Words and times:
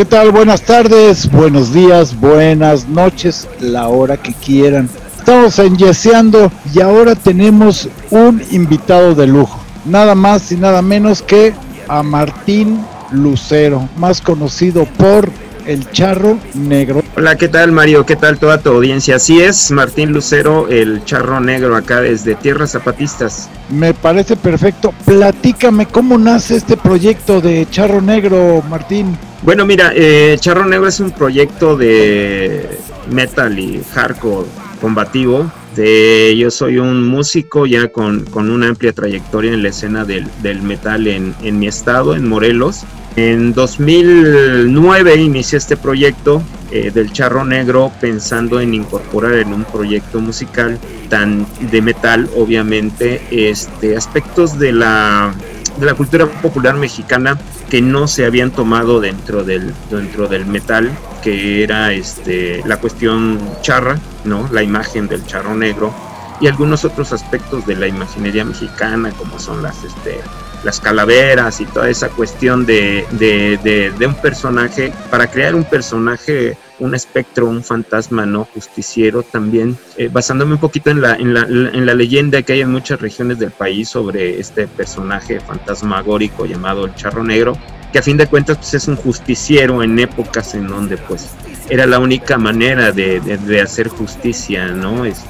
¿Qué 0.00 0.06
tal? 0.06 0.30
Buenas 0.30 0.62
tardes, 0.62 1.30
buenos 1.30 1.74
días, 1.74 2.18
buenas 2.18 2.88
noches, 2.88 3.46
la 3.60 3.88
hora 3.88 4.16
que 4.16 4.32
quieran. 4.32 4.88
Estamos 5.18 5.58
en 5.58 5.76
Yeseando 5.76 6.50
y 6.72 6.80
ahora 6.80 7.14
tenemos 7.14 7.86
un 8.10 8.42
invitado 8.50 9.14
de 9.14 9.26
lujo. 9.26 9.60
Nada 9.84 10.14
más 10.14 10.50
y 10.52 10.56
nada 10.56 10.80
menos 10.80 11.20
que 11.20 11.52
a 11.86 12.02
Martín 12.02 12.80
Lucero, 13.10 13.90
más 13.98 14.22
conocido 14.22 14.86
por 14.86 15.28
el 15.66 15.90
Charro 15.90 16.38
Negro. 16.54 17.02
Hola, 17.16 17.36
¿qué 17.36 17.48
tal 17.48 17.72
Mario? 17.72 18.06
¿Qué 18.06 18.16
tal 18.16 18.38
toda 18.38 18.58
tu 18.58 18.70
audiencia? 18.70 19.16
Así 19.16 19.40
es, 19.40 19.70
Martín 19.70 20.12
Lucero, 20.12 20.68
el 20.68 21.04
Charro 21.04 21.40
Negro, 21.40 21.76
acá 21.76 22.00
desde 22.00 22.34
Tierras 22.34 22.72
Zapatistas. 22.72 23.48
Me 23.68 23.94
parece 23.94 24.36
perfecto. 24.36 24.92
Platícame 25.04 25.86
cómo 25.86 26.18
nace 26.18 26.56
este 26.56 26.76
proyecto 26.76 27.40
de 27.40 27.66
Charro 27.70 28.00
Negro, 28.00 28.62
Martín. 28.68 29.16
Bueno, 29.42 29.64
mira, 29.64 29.92
eh, 29.94 30.36
Charro 30.38 30.66
Negro 30.66 30.88
es 30.88 31.00
un 31.00 31.12
proyecto 31.12 31.76
de 31.76 32.78
metal 33.10 33.58
y 33.58 33.82
hardcore 33.92 34.46
combativo. 34.80 35.50
De, 35.76 36.36
yo 36.36 36.50
soy 36.50 36.78
un 36.78 37.06
músico 37.06 37.64
ya 37.64 37.88
con, 37.88 38.26
una 38.34 38.68
amplia 38.68 38.92
trayectoria 38.92 39.52
en 39.52 39.62
la 39.62 39.68
escena 39.68 40.04
del, 40.04 40.28
metal 40.62 41.06
en, 41.06 41.34
en, 41.42 41.58
mi 41.58 41.68
estado, 41.68 42.16
en 42.16 42.28
Morelos. 42.28 42.84
En 43.16 43.52
2009 43.52 45.16
inicié 45.16 45.58
este 45.58 45.76
proyecto 45.76 46.42
eh, 46.70 46.90
del 46.92 47.12
Charro 47.12 47.44
Negro 47.44 47.90
pensando 48.00 48.60
en 48.60 48.74
incorporar 48.74 49.34
en 49.34 49.52
un 49.52 49.64
proyecto 49.64 50.20
musical 50.20 50.78
tan 51.08 51.46
de 51.70 51.82
metal, 51.82 52.30
obviamente, 52.36 53.20
este, 53.30 53.96
aspectos 53.96 54.58
de 54.58 54.72
la 54.72 55.34
de 55.78 55.86
la 55.86 55.94
cultura 55.94 56.26
popular 56.26 56.76
mexicana 56.76 57.38
que 57.70 57.80
no 57.80 58.06
se 58.06 58.26
habían 58.26 58.50
tomado 58.50 59.00
dentro 59.00 59.44
del, 59.44 59.72
dentro 59.90 60.28
del 60.28 60.44
metal, 60.44 60.90
que 61.22 61.62
era 61.62 61.92
este, 61.92 62.62
la 62.66 62.76
cuestión 62.76 63.40
charra, 63.62 63.98
¿no? 64.24 64.48
la 64.52 64.62
imagen 64.62 65.08
del 65.08 65.24
charro 65.26 65.54
negro, 65.54 65.94
y 66.40 66.46
algunos 66.46 66.84
otros 66.84 67.12
aspectos 67.12 67.66
de 67.66 67.76
la 67.76 67.86
imaginería 67.86 68.44
mexicana, 68.44 69.10
como 69.12 69.38
son 69.38 69.62
las, 69.62 69.82
este, 69.84 70.20
las 70.64 70.80
calaveras 70.80 71.60
y 71.60 71.66
toda 71.66 71.88
esa 71.88 72.08
cuestión 72.08 72.66
de, 72.66 73.06
de, 73.12 73.92
de 73.98 74.06
un 74.06 74.14
personaje, 74.14 74.92
para 75.10 75.30
crear 75.30 75.54
un 75.54 75.64
personaje 75.64 76.56
un 76.80 76.94
espectro, 76.94 77.46
un 77.46 77.62
fantasma 77.62 78.26
no 78.26 78.44
justiciero 78.44 79.22
también, 79.22 79.76
eh, 79.96 80.08
basándome 80.12 80.54
un 80.54 80.60
poquito 80.60 80.90
en 80.90 81.00
la, 81.00 81.14
en, 81.14 81.34
la, 81.34 81.42
en 81.42 81.86
la 81.86 81.94
leyenda 81.94 82.42
que 82.42 82.54
hay 82.54 82.62
en 82.62 82.72
muchas 82.72 83.00
regiones 83.00 83.38
del 83.38 83.50
país 83.50 83.88
sobre 83.88 84.40
este 84.40 84.66
personaje 84.66 85.40
fantasmagórico 85.40 86.46
llamado 86.46 86.86
el 86.86 86.94
Charro 86.94 87.22
Negro, 87.22 87.56
que 87.92 87.98
a 87.98 88.02
fin 88.02 88.16
de 88.16 88.26
cuentas 88.26 88.56
pues, 88.56 88.74
es 88.74 88.88
un 88.88 88.96
justiciero 88.96 89.82
en 89.82 89.98
épocas 89.98 90.54
en 90.54 90.66
donde 90.66 90.96
pues 90.96 91.30
era 91.68 91.86
la 91.86 91.98
única 91.98 92.38
manera 92.38 92.90
de, 92.92 93.20
de, 93.20 93.60
hacer 93.60 93.88
justicia, 93.88 94.68
¿no? 94.68 95.04
Es, 95.04 95.22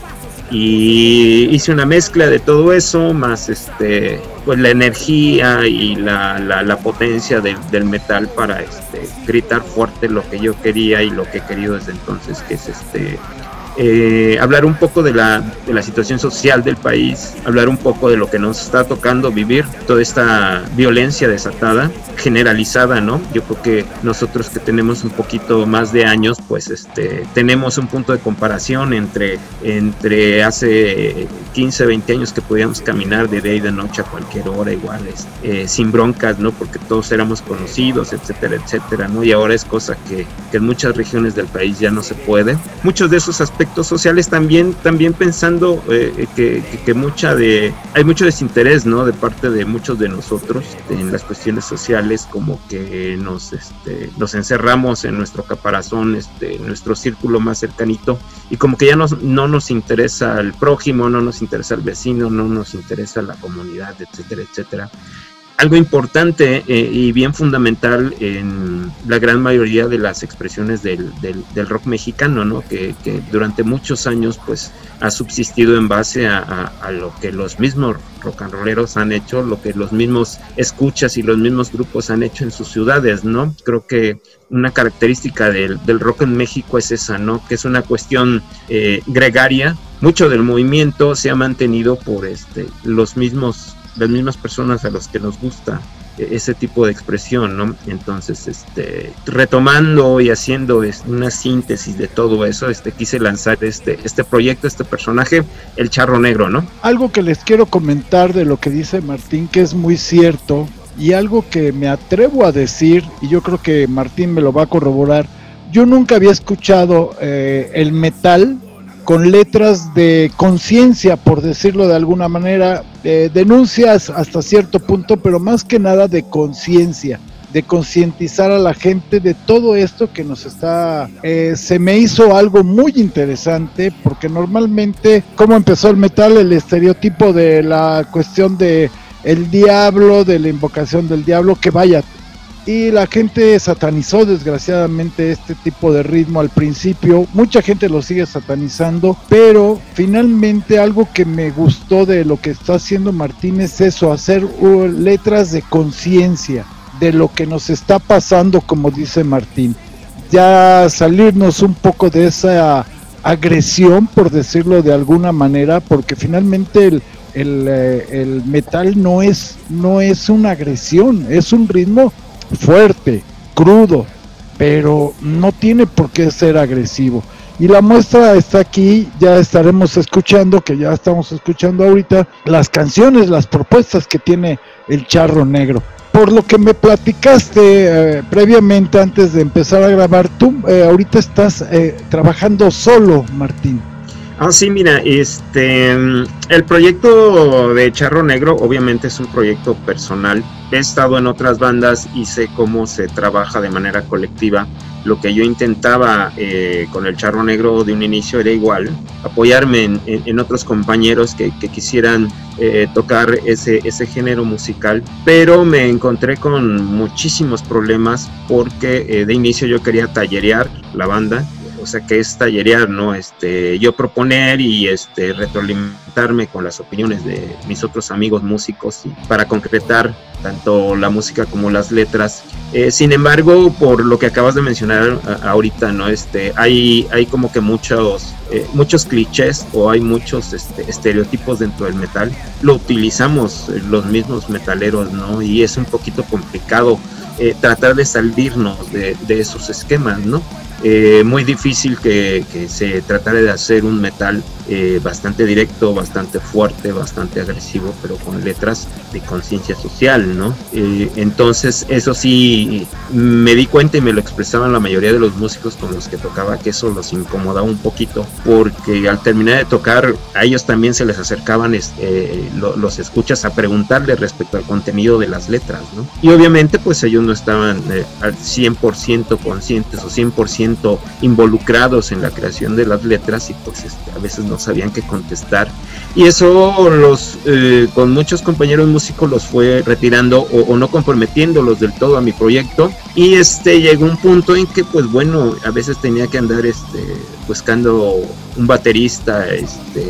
y 0.50 1.48
hice 1.50 1.70
una 1.72 1.84
mezcla 1.84 2.26
de 2.28 2.38
todo 2.38 2.72
eso 2.72 3.12
más 3.12 3.48
este 3.48 4.20
pues 4.44 4.58
la 4.58 4.70
energía 4.70 5.66
y 5.66 5.96
la, 5.96 6.38
la, 6.38 6.78
potencia 6.78 7.41
del 7.41 7.84
metal 7.84 8.28
para 8.28 8.62
este 8.62 9.08
gritar 9.27 9.62
fuerte 9.62 10.08
lo 10.08 10.28
que 10.28 10.38
yo 10.38 10.60
quería 10.60 11.02
y 11.02 11.10
lo 11.10 11.30
que 11.30 11.38
he 11.38 11.41
querido 11.42 11.74
desde 11.74 11.92
entonces 11.92 12.41
que 12.42 12.55
es 12.55 12.69
este 12.69 13.19
eh, 13.76 14.38
hablar 14.40 14.64
un 14.64 14.74
poco 14.74 15.02
de 15.02 15.14
la, 15.14 15.40
de 15.66 15.72
la 15.72 15.82
situación 15.82 16.18
social 16.18 16.64
del 16.64 16.76
país, 16.76 17.34
hablar 17.44 17.68
un 17.68 17.76
poco 17.76 18.10
de 18.10 18.16
lo 18.16 18.28
que 18.28 18.38
nos 18.38 18.60
está 18.60 18.84
tocando 18.84 19.30
vivir, 19.30 19.64
toda 19.86 20.02
esta 20.02 20.64
violencia 20.76 21.28
desatada, 21.28 21.91
generalizada, 22.16 23.00
¿no? 23.00 23.20
Yo 23.32 23.42
creo 23.44 23.62
que 23.62 23.84
nosotros 24.02 24.50
que 24.50 24.58
tenemos 24.58 25.04
un 25.04 25.10
poquito 25.10 25.66
más 25.66 25.92
de 25.92 26.04
años, 26.04 26.38
pues 26.48 26.69
este, 26.69 27.26
tenemos 27.32 27.78
un 27.78 27.86
punto 27.86 28.12
de 28.12 28.19
comparación 28.19 28.92
entre, 28.92 29.38
entre 29.62 30.42
hace 30.42 31.28
15, 31.54 31.87
20 31.87 32.12
años 32.12 32.32
que 32.32 32.42
podíamos 32.42 32.81
caminar 32.81 33.28
de 33.28 33.41
día 33.41 33.54
y 33.54 33.60
de 33.60 33.72
noche 33.72 34.02
a 34.02 34.04
cualquier 34.04 34.48
hora 34.48 34.72
iguales, 34.72 35.26
eh, 35.42 35.66
sin 35.69 35.92
broncas, 35.92 36.38
¿no? 36.38 36.52
Porque 36.52 36.78
todos 36.81 37.10
éramos 37.12 37.41
conocidos, 37.41 38.12
etcétera, 38.12 38.56
etcétera, 38.56 39.08
¿no? 39.08 39.22
Y 39.22 39.32
ahora 39.32 39.54
es 39.54 39.64
cosa 39.64 39.97
que, 40.08 40.26
que 40.50 40.56
en 40.56 40.64
muchas 40.64 40.97
regiones 40.97 41.34
del 41.34 41.47
país 41.47 41.78
ya 41.78 41.91
no 41.91 42.02
se 42.02 42.14
puede. 42.14 42.58
Muchos 42.82 43.10
de 43.10 43.16
esos 43.16 43.41
aspectos 43.41 43.59
sociales 43.87 44.28
también, 44.28 44.75
también 44.75 45.12
pensando 45.12 45.82
eh, 45.88 46.26
que, 46.37 46.62
que, 46.84 46.94
mucha 46.94 47.34
de, 47.34 47.72
hay 47.94 48.04
mucho 48.04 48.25
desinterés, 48.25 48.87
¿no? 48.87 49.04
De 49.04 49.12
parte 49.12 49.50
de 49.50 49.65
muchos 49.65 49.98
de 49.98 50.09
nosotros 50.09 50.65
en 50.88 51.12
las 51.12 51.25
cuestiones 51.25 51.65
sociales, 51.65 52.26
como 52.31 52.60
que 52.69 53.16
nos, 53.20 53.53
este, 53.53 54.10
nos 54.19 54.34
encerramos 54.34 55.04
en 55.04 55.16
nuestro 55.16 55.44
caparazón, 55.44 56.16
este, 56.16 56.59
nuestro 56.59 56.94
círculo 56.94 57.41
más 57.41 57.59
cercanito, 57.59 58.19
y 58.50 58.56
como 58.56 58.76
que 58.76 58.87
ya 58.87 58.97
nos, 58.97 59.22
no 59.22 59.49
nos 59.49 59.70
interesa 59.70 60.41
el 60.41 60.53
prójimo, 60.53 61.09
no 61.09 61.20
nos 61.20 61.43
interesa 61.43 61.75
el 61.75 61.82
vecino, 61.82 62.31
no 62.31 62.44
nos 62.44 62.75
interesa 62.75 63.22
la 63.22 63.34
comunidad, 63.34 63.94
etcétera, 64.00 64.43
etcétera 64.43 64.91
algo 65.60 65.76
importante 65.76 66.65
eh, 66.66 66.91
y 66.91 67.12
bien 67.12 67.34
fundamental 67.34 68.15
en 68.19 68.91
la 69.06 69.19
gran 69.19 69.43
mayoría 69.43 69.88
de 69.88 69.98
las 69.98 70.22
expresiones 70.22 70.82
del, 70.82 71.12
del, 71.21 71.66
rock 71.69 71.84
mexicano, 71.84 72.47
¿no? 72.47 72.62
Que, 72.66 72.94
durante 73.31 73.62
muchos 73.62 74.06
años 74.06 74.41
pues 74.47 74.72
ha 75.00 75.10
subsistido 75.10 75.76
en 75.76 75.87
base 75.87 76.26
a, 76.26 76.38
a, 76.81 76.91
lo 76.93 77.12
que 77.20 77.31
los 77.31 77.60
mismos 77.60 77.99
rock 78.22 78.41
and 78.41 78.54
rolleros 78.54 78.97
han 78.97 79.12
hecho, 79.12 79.43
lo 79.43 79.60
que 79.60 79.75
los 79.75 79.93
mismos 79.93 80.38
escuchas 80.56 81.19
y 81.19 81.22
los 81.22 81.37
mismos 81.37 81.70
grupos 81.70 82.09
han 82.09 82.22
hecho 82.22 82.44
en 82.44 82.53
sus 82.53 82.69
ciudades, 82.69 83.25
¿no? 83.25 83.54
Creo 83.62 83.87
que 83.87 84.19
una 84.49 84.70
característica 84.70 85.50
del, 85.50 85.78
del 85.84 86.00
rock 86.00 86.22
en 86.22 86.38
México 86.38 86.78
es 86.78 86.91
esa, 86.91 87.19
¿no? 87.19 87.47
Que 87.47 87.56
es 87.56 87.66
una 87.66 87.82
cuestión 87.82 88.43
eh, 88.70 89.03
gregaria. 89.06 89.76
Mucho 90.00 90.31
del 90.31 90.43
movimiento 90.43 91.15
se 91.15 91.28
ha 91.28 91.34
mantenido 91.34 91.97
por 91.97 92.25
este, 92.25 92.66
los 92.82 93.19
mismos 93.19 93.76
las 93.96 94.08
mismas 94.08 94.36
personas 94.36 94.84
a 94.84 94.90
las 94.90 95.08
que 95.08 95.20
nos 95.20 95.38
gusta 95.38 95.80
ese 96.18 96.54
tipo 96.54 96.84
de 96.84 96.92
expresión, 96.92 97.56
¿no? 97.56 97.74
Entonces, 97.86 98.46
este, 98.46 99.12
retomando 99.26 100.20
y 100.20 100.30
haciendo 100.30 100.82
una 101.06 101.30
síntesis 101.30 101.96
de 101.96 102.08
todo 102.08 102.44
eso, 102.44 102.68
este, 102.68 102.92
quise 102.92 103.18
lanzar 103.18 103.58
este, 103.62 103.98
este 104.04 104.24
proyecto, 104.24 104.66
este 104.66 104.84
personaje, 104.84 105.44
el 105.76 105.90
charro 105.90 106.18
negro, 106.18 106.50
¿no? 106.50 106.66
Algo 106.82 107.10
que 107.10 107.22
les 107.22 107.38
quiero 107.38 107.66
comentar 107.66 108.34
de 108.34 108.44
lo 108.44 108.58
que 108.58 108.70
dice 108.70 109.00
Martín, 109.00 109.48
que 109.48 109.60
es 109.62 109.74
muy 109.74 109.96
cierto, 109.96 110.68
y 110.98 111.12
algo 111.12 111.44
que 111.48 111.72
me 111.72 111.88
atrevo 111.88 112.44
a 112.44 112.52
decir, 112.52 113.04
y 113.22 113.28
yo 113.28 113.42
creo 113.42 113.62
que 113.62 113.86
Martín 113.88 114.34
me 114.34 114.42
lo 114.42 114.52
va 114.52 114.64
a 114.64 114.66
corroborar, 114.66 115.26
yo 115.72 115.86
nunca 115.86 116.16
había 116.16 116.32
escuchado 116.32 117.14
eh, 117.20 117.70
el 117.74 117.92
metal 117.92 118.58
con 119.10 119.28
letras 119.32 119.93
de 119.93 120.31
conciencia, 120.37 121.16
por 121.16 121.43
decirlo 121.43 121.88
de 121.88 121.97
alguna 121.97 122.28
manera, 122.28 122.84
denuncias 123.03 124.09
hasta 124.09 124.41
cierto 124.41 124.78
punto, 124.78 125.16
pero 125.16 125.41
más 125.41 125.65
que 125.65 125.81
nada 125.81 126.06
de 126.06 126.22
conciencia 126.22 127.19
de 127.53 127.65
concientizar 127.65 128.53
a 128.53 128.59
la 128.60 128.72
gente 128.72 129.19
de 129.19 129.34
todo 129.34 129.75
esto 129.75 130.12
que 130.12 130.22
nos 130.22 130.47
está 130.47 131.10
eh, 131.25 131.54
se 131.56 131.81
me 131.81 131.99
hizo 131.99 132.37
algo 132.37 132.62
muy 132.62 132.93
interesante 132.94 133.93
porque 134.04 134.28
normalmente 134.28 135.25
cómo 135.34 135.56
empezó 135.56 135.91
el 135.91 135.97
metal 135.97 136.37
el 136.37 136.53
estereotipo 136.53 137.32
de 137.32 137.65
la 137.65 138.06
cuestión 138.12 138.56
de 138.56 138.93
el 139.25 139.50
diablo 139.50 140.25
de 140.25 140.38
la 140.38 140.49
invocación 140.49 141.09
del 141.09 141.25
diablo 141.25 141.56
que 141.56 141.70
vaya 141.70 142.04
y 142.66 142.91
la 142.91 143.06
gente 143.06 143.59
satanizó 143.59 144.25
desgraciadamente 144.25 145.32
este 145.32 145.54
tipo 145.54 145.93
de 145.93 146.03
ritmo 146.03 146.41
al 146.41 146.50
principio. 146.50 147.26
Mucha 147.32 147.62
gente 147.62 147.88
lo 147.88 148.03
sigue 148.03 148.26
satanizando, 148.26 149.16
pero 149.28 149.81
finalmente 149.94 150.78
algo 150.78 151.09
que 151.12 151.25
me 151.25 151.50
gustó 151.50 152.04
de 152.04 152.25
lo 152.25 152.41
que 152.41 152.50
está 152.50 152.75
haciendo 152.75 153.12
Martín 153.12 153.61
es 153.61 153.81
eso, 153.81 154.12
hacer 154.12 154.43
letras 154.43 155.52
de 155.52 155.62
conciencia 155.62 156.64
de 157.00 157.12
lo 157.12 157.32
que 157.32 157.46
nos 157.46 157.70
está 157.70 157.99
pasando, 157.99 158.61
como 158.61 158.90
dice 158.90 159.25
Martín. 159.25 159.75
Ya 160.31 160.88
salirnos 160.90 161.62
un 161.62 161.75
poco 161.75 162.11
de 162.11 162.26
esa 162.26 162.87
agresión, 163.23 164.06
por 164.06 164.31
decirlo 164.31 164.82
de 164.82 164.93
alguna 164.93 165.32
manera, 165.32 165.81
porque 165.81 166.14
finalmente 166.14 166.87
el, 166.87 167.02
el, 167.34 167.67
eh, 167.69 168.43
metal 168.44 169.00
no 169.02 169.23
es, 169.23 169.56
no 169.69 170.00
es 170.00 170.29
una 170.29 170.50
agresión, 170.50 171.26
es 171.31 171.52
un 171.52 171.67
ritmo 171.69 172.12
fuerte, 172.58 173.23
crudo, 173.55 174.06
pero 174.58 175.14
no 175.20 175.52
tiene 175.52 175.87
por 175.87 176.11
qué 176.11 176.31
ser 176.31 176.58
agresivo. 176.58 177.23
Y 177.58 177.69
la 177.69 177.82
muestra 177.82 178.35
está 178.35 178.61
aquí, 178.61 179.06
ya 179.19 179.37
estaremos 179.37 179.97
escuchando, 179.99 180.62
que 180.62 180.79
ya 180.79 180.94
estamos 180.94 181.31
escuchando 181.31 181.85
ahorita, 181.85 182.26
las 182.47 182.70
canciones, 182.70 183.29
las 183.29 183.47
propuestas 183.47 184.06
que 184.06 184.19
tiene 184.19 184.58
el 184.88 185.06
charro 185.06 185.44
negro. 185.44 185.82
Por 186.11 186.32
lo 186.32 186.43
que 186.43 186.56
me 186.56 186.73
platicaste 186.73 187.61
eh, 188.19 188.23
previamente 188.31 188.99
antes 188.99 189.35
de 189.35 189.43
empezar 189.43 189.82
a 189.82 189.88
grabar, 189.88 190.29
tú 190.38 190.55
eh, 190.67 190.85
ahorita 190.88 191.19
estás 191.19 191.62
eh, 191.70 191.96
trabajando 192.08 192.70
solo, 192.70 193.26
Martín. 193.35 193.81
Ah, 194.38 194.50
sí, 194.50 194.70
mira, 194.70 195.03
este, 195.05 195.93
el 195.93 196.64
proyecto 196.67 197.75
de 197.75 197.93
Charro 197.93 198.23
Negro 198.23 198.56
obviamente 198.56 199.08
es 199.08 199.20
un 199.20 199.26
proyecto 199.26 199.75
personal. 199.75 200.43
He 200.72 200.78
estado 200.78 201.19
en 201.19 201.26
otras 201.26 201.58
bandas 201.58 202.08
y 202.14 202.26
sé 202.26 202.49
cómo 202.55 202.87
se 202.87 203.08
trabaja 203.08 203.61
de 203.61 203.70
manera 203.70 204.02
colectiva. 204.02 204.69
Lo 205.05 205.20
que 205.20 205.34
yo 205.34 205.43
intentaba 205.43 206.32
eh, 206.37 206.87
con 206.93 207.06
el 207.06 207.17
Charro 207.17 207.43
Negro 207.43 207.82
de 207.82 207.93
un 207.93 208.02
inicio 208.02 208.38
era 208.38 208.50
igual, 208.50 208.90
apoyarme 209.25 209.99
en, 210.06 210.38
otros 210.38 210.62
compañeros 210.62 211.34
que, 211.34 211.50
quisieran 211.50 212.28
eh, 212.58 212.87
tocar 212.94 213.34
ese, 213.46 213.81
género 214.06 214.44
musical, 214.44 215.02
pero 215.25 215.64
me 215.64 215.88
encontré 215.88 216.37
con 216.37 216.84
muchísimos 216.84 217.62
problemas 217.62 218.31
porque 218.46 219.06
eh, 219.08 219.25
de 219.25 219.34
inicio 219.34 219.67
yo 219.67 219.82
quería 219.82 220.12
tallerear 220.12 220.69
la 220.94 221.06
banda 221.06 221.49
o 221.82 221.87
sea 221.87 222.00
que 222.00 222.19
es 222.19 222.37
tallerear, 222.37 222.88
¿no? 222.88 223.15
Este, 223.15 223.79
yo 223.79 223.93
proponer 223.93 224.61
y 224.61 224.88
este, 224.88 225.32
retroalimentarme 225.32 226.47
con 226.47 226.65
las 226.65 226.81
opiniones 226.81 227.25
de 227.25 227.56
mis 227.67 227.82
otros 227.85 228.11
amigos 228.11 228.43
músicos 228.43 229.03
para 229.29 229.47
concretar 229.47 230.15
tanto 230.43 230.97
la 230.97 231.11
música 231.11 231.47
como 231.47 231.71
las 231.71 231.91
letras. 231.91 232.43
Eh, 232.73 232.91
sin 232.91 233.12
embargo, 233.12 233.73
por 233.73 234.05
lo 234.05 234.19
que 234.19 234.27
acabas 234.27 234.55
de 234.55 234.62
mencionar 234.62 235.21
ahorita, 235.43 235.93
¿no? 235.93 236.09
Este, 236.09 236.53
hay, 236.56 237.06
hay 237.12 237.27
como 237.27 237.53
que 237.53 237.61
muchos, 237.61 238.35
eh, 238.50 238.67
muchos 238.73 239.05
clichés 239.05 239.67
o 239.73 239.91
hay 239.91 240.00
muchos 240.00 240.53
este, 240.53 240.88
estereotipos 240.88 241.59
dentro 241.59 241.87
del 241.87 241.94
metal. 241.94 242.32
Lo 242.62 242.75
utilizamos 242.75 243.69
los 243.88 244.06
mismos 244.06 244.49
metaleros, 244.49 245.12
¿no? 245.12 245.43
Y 245.43 245.62
es 245.62 245.77
un 245.77 245.85
poquito 245.85 246.25
complicado 246.25 246.99
eh, 247.38 247.55
tratar 247.61 247.94
de 247.94 248.05
salirnos 248.05 248.93
de, 248.93 249.17
de 249.27 249.41
esos 249.41 249.71
esquemas, 249.71 250.21
¿no? 250.21 250.43
Eh, 250.82 251.23
muy 251.25 251.44
difícil 251.44 251.99
que, 251.99 252.44
se 252.69 253.03
tratara 253.03 253.41
de 253.41 253.50
hacer 253.50 253.85
un 253.85 254.00
metal 254.00 254.43
eh, 254.69 255.00
bastante 255.03 255.44
directo, 255.44 255.93
bastante 255.93 256.41
fuerte, 256.41 256.93
bastante 256.93 257.41
agresivo, 257.41 257.94
pero 258.00 258.17
con 258.17 258.43
letras 258.44 258.88
de 259.12 259.21
conciencia 259.21 259.75
social, 259.75 260.38
¿no? 260.38 260.55
Eh, 260.73 261.11
entonces, 261.17 261.87
eso 261.88 262.15
sí, 262.15 262.87
me 263.12 263.55
di 263.55 263.67
cuenta 263.67 263.99
y 263.99 264.00
me 264.00 264.12
lo 264.12 264.21
expresaban 264.21 264.73
la 264.73 264.81
mayoría 264.81 265.12
de 265.12 265.19
los 265.19 265.37
músicos 265.37 265.77
con 265.77 265.93
los 265.93 266.09
que 266.09 266.17
tocaba, 266.17 266.59
que 266.59 266.71
eso 266.71 266.91
los 266.91 267.12
incomodaba 267.12 267.62
un 267.62 267.79
poquito, 267.79 268.27
porque 268.44 269.09
al 269.09 269.23
terminar 269.23 269.59
de 269.59 269.65
tocar, 269.65 270.15
a 270.35 270.44
ellos 270.44 270.65
también 270.65 270.94
se 270.94 271.05
les 271.05 271.19
acercaban 271.19 271.75
este, 271.75 272.49
los 272.55 272.99
escuchas 272.99 273.44
a 273.44 273.53
preguntarle 273.53 274.15
respecto 274.17 274.56
al 274.56 274.62
contenido 274.65 275.19
de 275.19 275.29
las 275.29 275.49
letras, 275.49 275.82
¿no? 275.97 276.06
Y 276.23 276.32
obviamente, 276.32 276.79
pues 276.79 277.03
ellos 277.03 277.23
no 277.23 277.32
estaban 277.32 277.82
al 278.21 278.37
100% 278.37 279.38
conscientes 279.43 280.00
o 280.05 280.09
100% 280.09 280.69
involucrados 281.22 282.12
en 282.12 282.22
la 282.22 282.31
creación 282.31 282.76
de 282.76 282.87
las 282.87 283.05
letras 283.05 283.50
y 283.50 283.55
pues 283.64 283.84
este, 283.84 284.11
a 284.12 284.19
veces 284.19 284.44
no 284.44 284.58
sabían 284.58 284.90
qué 284.90 285.02
contestar. 285.02 285.69
Y 286.14 286.25
eso 286.25 286.90
los 286.90 287.38
eh, 287.46 287.88
con 287.94 288.11
muchos 288.12 288.43
compañeros 288.43 288.88
músicos 288.88 289.31
los 289.31 289.44
fue 289.44 289.82
retirando 289.84 290.40
o, 290.40 290.76
no 290.76 290.88
comprometiéndolos 290.88 291.81
del 291.81 291.93
todo 291.93 292.17
a 292.17 292.20
mi 292.20 292.32
proyecto. 292.32 292.93
Y 293.14 293.34
este 293.34 293.81
llegó 293.81 294.06
un 294.06 294.17
punto 294.17 294.56
en 294.56 294.67
que 294.67 294.84
pues 294.84 295.06
bueno, 295.06 295.55
a 295.64 295.70
veces 295.70 296.00
tenía 296.00 296.26
que 296.26 296.38
andar 296.38 296.67
este, 296.67 297.17
buscando 297.46 298.22
un 298.56 298.67
baterista 298.67 299.49
este, 299.49 300.05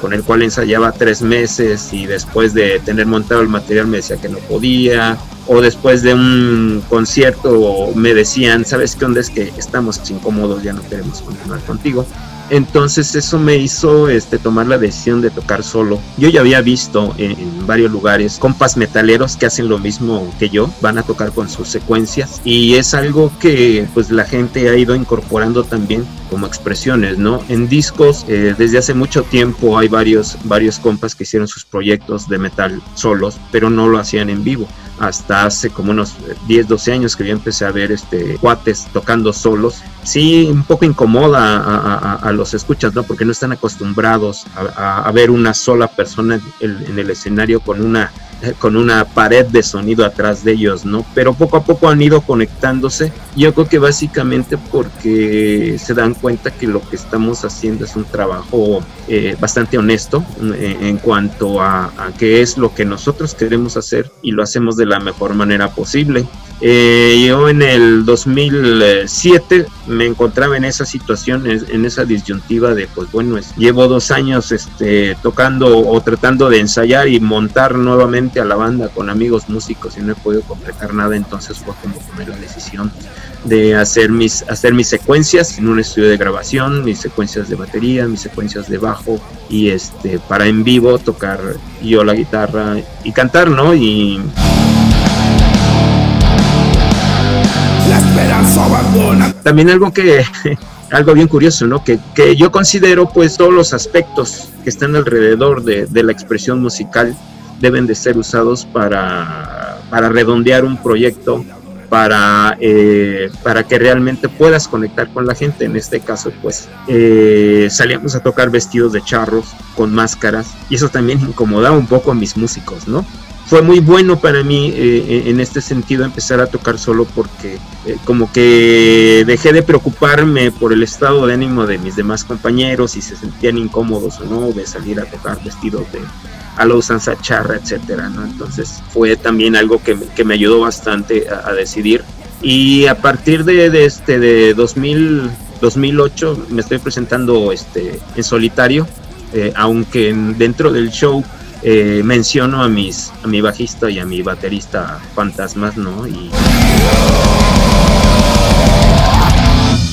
con 0.00 0.12
el 0.12 0.22
cual 0.22 0.42
ensayaba 0.42 0.92
tres 0.92 1.22
meses 1.22 1.92
y 1.92 2.06
después 2.06 2.54
de 2.54 2.80
tener 2.80 3.06
montado 3.06 3.40
el 3.40 3.48
material 3.48 3.86
me 3.86 3.98
decía 3.98 4.16
que 4.16 4.28
no 4.28 4.38
podía 4.38 5.18
o 5.46 5.60
después 5.60 6.02
de 6.02 6.14
un 6.14 6.82
concierto 6.88 7.92
me 7.94 8.14
decían, 8.14 8.64
¿sabes 8.64 8.96
qué 8.96 9.04
onda? 9.04 9.20
Es 9.20 9.30
que 9.30 9.52
estamos 9.58 10.00
incómodos, 10.10 10.62
ya 10.62 10.72
no 10.72 10.82
queremos 10.88 11.20
continuar 11.20 11.60
contigo. 11.60 12.06
Entonces 12.50 13.14
eso 13.14 13.38
me 13.38 13.56
hizo 13.56 14.08
este, 14.08 14.38
tomar 14.38 14.66
la 14.66 14.76
decisión 14.76 15.22
de 15.22 15.30
tocar 15.30 15.62
solo. 15.62 15.98
Yo 16.18 16.28
ya 16.28 16.40
había 16.40 16.60
visto 16.60 17.14
en, 17.16 17.66
varios 17.66 17.90
lugares 17.90 18.38
compas 18.38 18.76
metaleros 18.76 19.36
que 19.36 19.46
hacen 19.46 19.68
lo 19.68 19.78
mismo 19.78 20.32
que 20.38 20.50
yo, 20.50 20.70
van 20.82 20.98
a 20.98 21.02
tocar 21.02 21.32
con 21.32 21.48
sus 21.48 21.68
secuencias 21.68 22.42
y 22.44 22.74
es 22.74 22.92
algo 22.92 23.32
que 23.40 23.86
pues 23.94 24.10
la 24.10 24.24
gente 24.24 24.68
ha 24.68 24.76
ido 24.76 24.94
incorporando 24.94 25.64
también 25.64 26.04
como 26.34 26.48
expresiones, 26.48 27.16
¿no? 27.16 27.44
En 27.48 27.68
discos 27.68 28.24
eh, 28.26 28.56
desde 28.58 28.78
hace 28.78 28.92
mucho 28.92 29.22
tiempo 29.22 29.78
hay 29.78 29.86
varios, 29.86 30.36
varios 30.42 30.80
compas 30.80 31.14
que 31.14 31.22
hicieron 31.22 31.46
sus 31.46 31.64
proyectos 31.64 32.28
de 32.28 32.38
metal 32.38 32.82
solos, 32.96 33.38
pero 33.52 33.70
no 33.70 33.86
lo 33.86 33.98
hacían 33.98 34.28
en 34.30 34.42
vivo 34.42 34.66
hasta 34.98 35.46
hace 35.46 35.70
como 35.70 35.92
unos 35.92 36.16
10, 36.48 36.66
12 36.66 36.92
años 36.92 37.14
que 37.14 37.24
yo 37.24 37.32
empecé 37.32 37.66
a 37.66 37.70
ver 37.70 37.92
este 37.92 38.36
cuates 38.40 38.88
tocando 38.92 39.32
solos. 39.32 39.76
Sí, 40.02 40.48
un 40.50 40.64
poco 40.64 40.84
incomoda 40.84 42.16
a, 42.16 42.32
los 42.32 42.52
escuchas, 42.52 42.96
¿no? 42.96 43.04
Porque 43.04 43.24
no 43.24 43.30
están 43.30 43.52
acostumbrados 43.52 44.44
a, 44.56 45.08
ver 45.12 45.30
una 45.30 45.54
sola 45.54 45.86
persona 45.86 46.40
en 46.58 46.98
el 46.98 47.10
escenario 47.10 47.60
con 47.60 47.80
una 47.80 48.10
con 48.58 48.76
una 48.76 49.04
pared 49.04 49.46
de 49.46 49.62
sonido 49.62 50.04
atrás 50.04 50.44
de 50.44 50.52
ellos, 50.52 50.84
¿no? 50.84 51.04
Pero 51.14 51.34
poco 51.34 51.56
a 51.56 51.64
poco 51.64 51.88
han 51.88 52.00
ido 52.02 52.20
conectándose. 52.20 53.12
Yo 53.36 53.54
creo 53.54 53.68
que 53.68 53.78
básicamente 53.78 54.58
porque 54.58 55.76
se 55.82 55.94
dan 55.94 56.14
cuenta 56.14 56.50
que 56.50 56.66
lo 56.66 56.80
que 56.88 56.96
estamos 56.96 57.44
haciendo 57.44 57.84
es 57.84 57.96
un 57.96 58.04
trabajo 58.04 58.82
eh, 59.08 59.36
bastante 59.40 59.78
honesto 59.78 60.24
eh, 60.54 60.76
en 60.80 60.98
cuanto 60.98 61.60
a 61.60 61.90
qué 62.18 62.42
es 62.42 62.58
lo 62.58 62.74
que 62.74 62.84
nosotros 62.84 63.34
queremos 63.34 63.76
hacer 63.76 64.10
y 64.22 64.32
lo 64.32 64.42
hacemos 64.42 64.76
de 64.76 64.86
la 64.86 65.00
mejor 65.00 65.34
manera 65.34 65.70
posible. 65.74 66.26
Eh, 66.66 67.22
yo 67.28 67.50
en 67.50 67.60
el 67.60 68.06
2007 68.06 69.66
me 69.86 70.06
encontraba 70.06 70.56
en 70.56 70.64
esa 70.64 70.86
situación, 70.86 71.46
en 71.46 71.84
esa 71.84 72.06
disyuntiva 72.06 72.72
de, 72.72 72.86
pues 72.86 73.12
bueno, 73.12 73.38
llevo 73.58 73.86
dos 73.86 74.10
años 74.10 74.50
este, 74.50 75.14
tocando 75.22 75.86
o 75.86 76.00
tratando 76.00 76.48
de 76.48 76.60
ensayar 76.60 77.06
y 77.08 77.20
montar 77.20 77.74
nuevamente 77.74 78.40
a 78.40 78.46
la 78.46 78.54
banda 78.54 78.88
con 78.88 79.10
amigos 79.10 79.46
músicos 79.50 79.98
y 79.98 80.00
no 80.00 80.12
he 80.12 80.14
podido 80.14 80.40
completar 80.40 80.94
nada, 80.94 81.14
entonces 81.16 81.58
fue 81.58 81.74
como 81.82 81.96
tomé 81.98 82.26
la 82.26 82.36
decisión 82.38 82.90
de 83.44 83.76
hacer 83.76 84.10
mis, 84.10 84.40
hacer 84.48 84.72
mis 84.72 84.88
secuencias 84.88 85.58
en 85.58 85.68
un 85.68 85.80
estudio 85.80 86.08
de 86.08 86.16
grabación, 86.16 86.82
mis 86.82 86.98
secuencias 86.98 87.50
de 87.50 87.56
batería, 87.56 88.06
mis 88.06 88.20
secuencias 88.20 88.70
de 88.70 88.78
bajo 88.78 89.20
y 89.50 89.68
este, 89.68 90.18
para 90.18 90.46
en 90.46 90.64
vivo 90.64 90.98
tocar 90.98 91.40
yo 91.82 92.04
la 92.04 92.14
guitarra 92.14 92.78
y 93.04 93.12
cantar, 93.12 93.50
¿no? 93.50 93.74
Y... 93.74 94.18
También 99.42 99.70
algo 99.70 99.92
que, 99.92 100.24
algo 100.90 101.14
bien 101.14 101.28
curioso, 101.28 101.66
¿no? 101.66 101.82
Que, 101.82 101.98
que, 102.14 102.36
yo 102.36 102.50
considero 102.50 103.08
pues 103.08 103.36
todos 103.36 103.52
los 103.52 103.72
aspectos 103.74 104.48
que 104.62 104.70
están 104.70 104.96
alrededor 104.96 105.62
de, 105.62 106.02
la 106.02 106.12
expresión 106.12 106.60
musical 106.60 107.16
deben 107.60 107.86
de 107.86 107.94
ser 107.94 108.16
usados 108.16 108.66
para, 108.66 109.78
para 109.90 110.08
redondear 110.08 110.64
un 110.64 110.76
proyecto, 110.82 111.44
para, 111.88 112.56
eh, 112.60 113.30
para 113.42 113.62
que 113.62 113.78
realmente 113.78 114.28
puedas 114.28 114.68
conectar 114.68 115.08
con 115.12 115.26
la 115.26 115.34
gente. 115.34 115.64
En 115.64 115.76
este 115.76 116.00
caso, 116.00 116.32
pues 116.42 116.68
eh, 116.88 117.68
salíamos 117.70 118.14
a 118.14 118.20
tocar 118.20 118.50
vestidos 118.50 118.92
de 118.92 119.02
charros, 119.02 119.46
con 119.76 119.94
máscaras, 119.94 120.48
y 120.68 120.76
eso 120.76 120.88
también 120.88 121.20
incomodaba 121.20 121.76
un 121.76 121.86
poco 121.86 122.10
a 122.10 122.14
mis 122.14 122.36
músicos, 122.36 122.88
¿no? 122.88 123.04
Fue 123.54 123.62
muy 123.62 123.78
bueno 123.78 124.18
para 124.18 124.42
mí 124.42 124.72
eh, 124.74 125.26
en 125.26 125.38
este 125.38 125.60
sentido 125.60 126.04
empezar 126.04 126.40
a 126.40 126.48
tocar 126.48 126.76
solo 126.76 127.04
porque 127.04 127.60
eh, 127.86 127.96
como 128.04 128.32
que 128.32 129.22
dejé 129.24 129.52
de 129.52 129.62
preocuparme 129.62 130.50
por 130.50 130.72
el 130.72 130.82
estado 130.82 131.24
de 131.24 131.34
ánimo 131.34 131.64
de 131.64 131.78
mis 131.78 131.94
demás 131.94 132.24
compañeros 132.24 132.90
si 132.90 133.00
se 133.00 133.14
sentían 133.14 133.56
incómodos 133.56 134.18
o 134.18 134.24
no 134.24 134.50
de 134.50 134.66
salir 134.66 134.98
a 134.98 135.04
tocar 135.04 135.38
vestidos 135.44 135.82
de 135.92 136.00
a 136.56 136.66
la 136.66 136.74
usanza 136.74 137.16
charra, 137.20 137.54
etcétera, 137.54 138.08
¿no? 138.08 138.24
Entonces 138.24 138.82
fue 138.88 139.16
también 139.16 139.54
algo 139.54 139.80
que, 139.80 139.96
que 140.16 140.24
me 140.24 140.34
ayudó 140.34 140.58
bastante 140.58 141.28
a, 141.28 141.52
decidir 141.52 142.02
y 142.42 142.86
a 142.86 142.96
partir 142.96 143.44
de, 143.44 143.84
este 143.84 144.18
de 144.18 144.54
2000 144.54 145.30
2008 145.60 146.46
me 146.50 146.60
estoy 146.60 146.78
presentando 146.78 147.52
este 147.52 148.00
en 148.16 148.24
solitario 148.24 148.88
eh, 149.32 149.52
aunque 149.54 150.12
dentro 150.36 150.72
del 150.72 150.90
show 150.90 151.22
eh, 151.66 152.02
menciono 152.04 152.62
a 152.62 152.68
mis 152.68 153.10
a 153.22 153.26
mi 153.26 153.40
bajista 153.40 153.90
y 153.90 153.98
a 153.98 154.04
mi 154.04 154.20
baterista 154.20 155.00
fantasmas, 155.14 155.78
¿no? 155.78 156.06
Y 156.06 156.30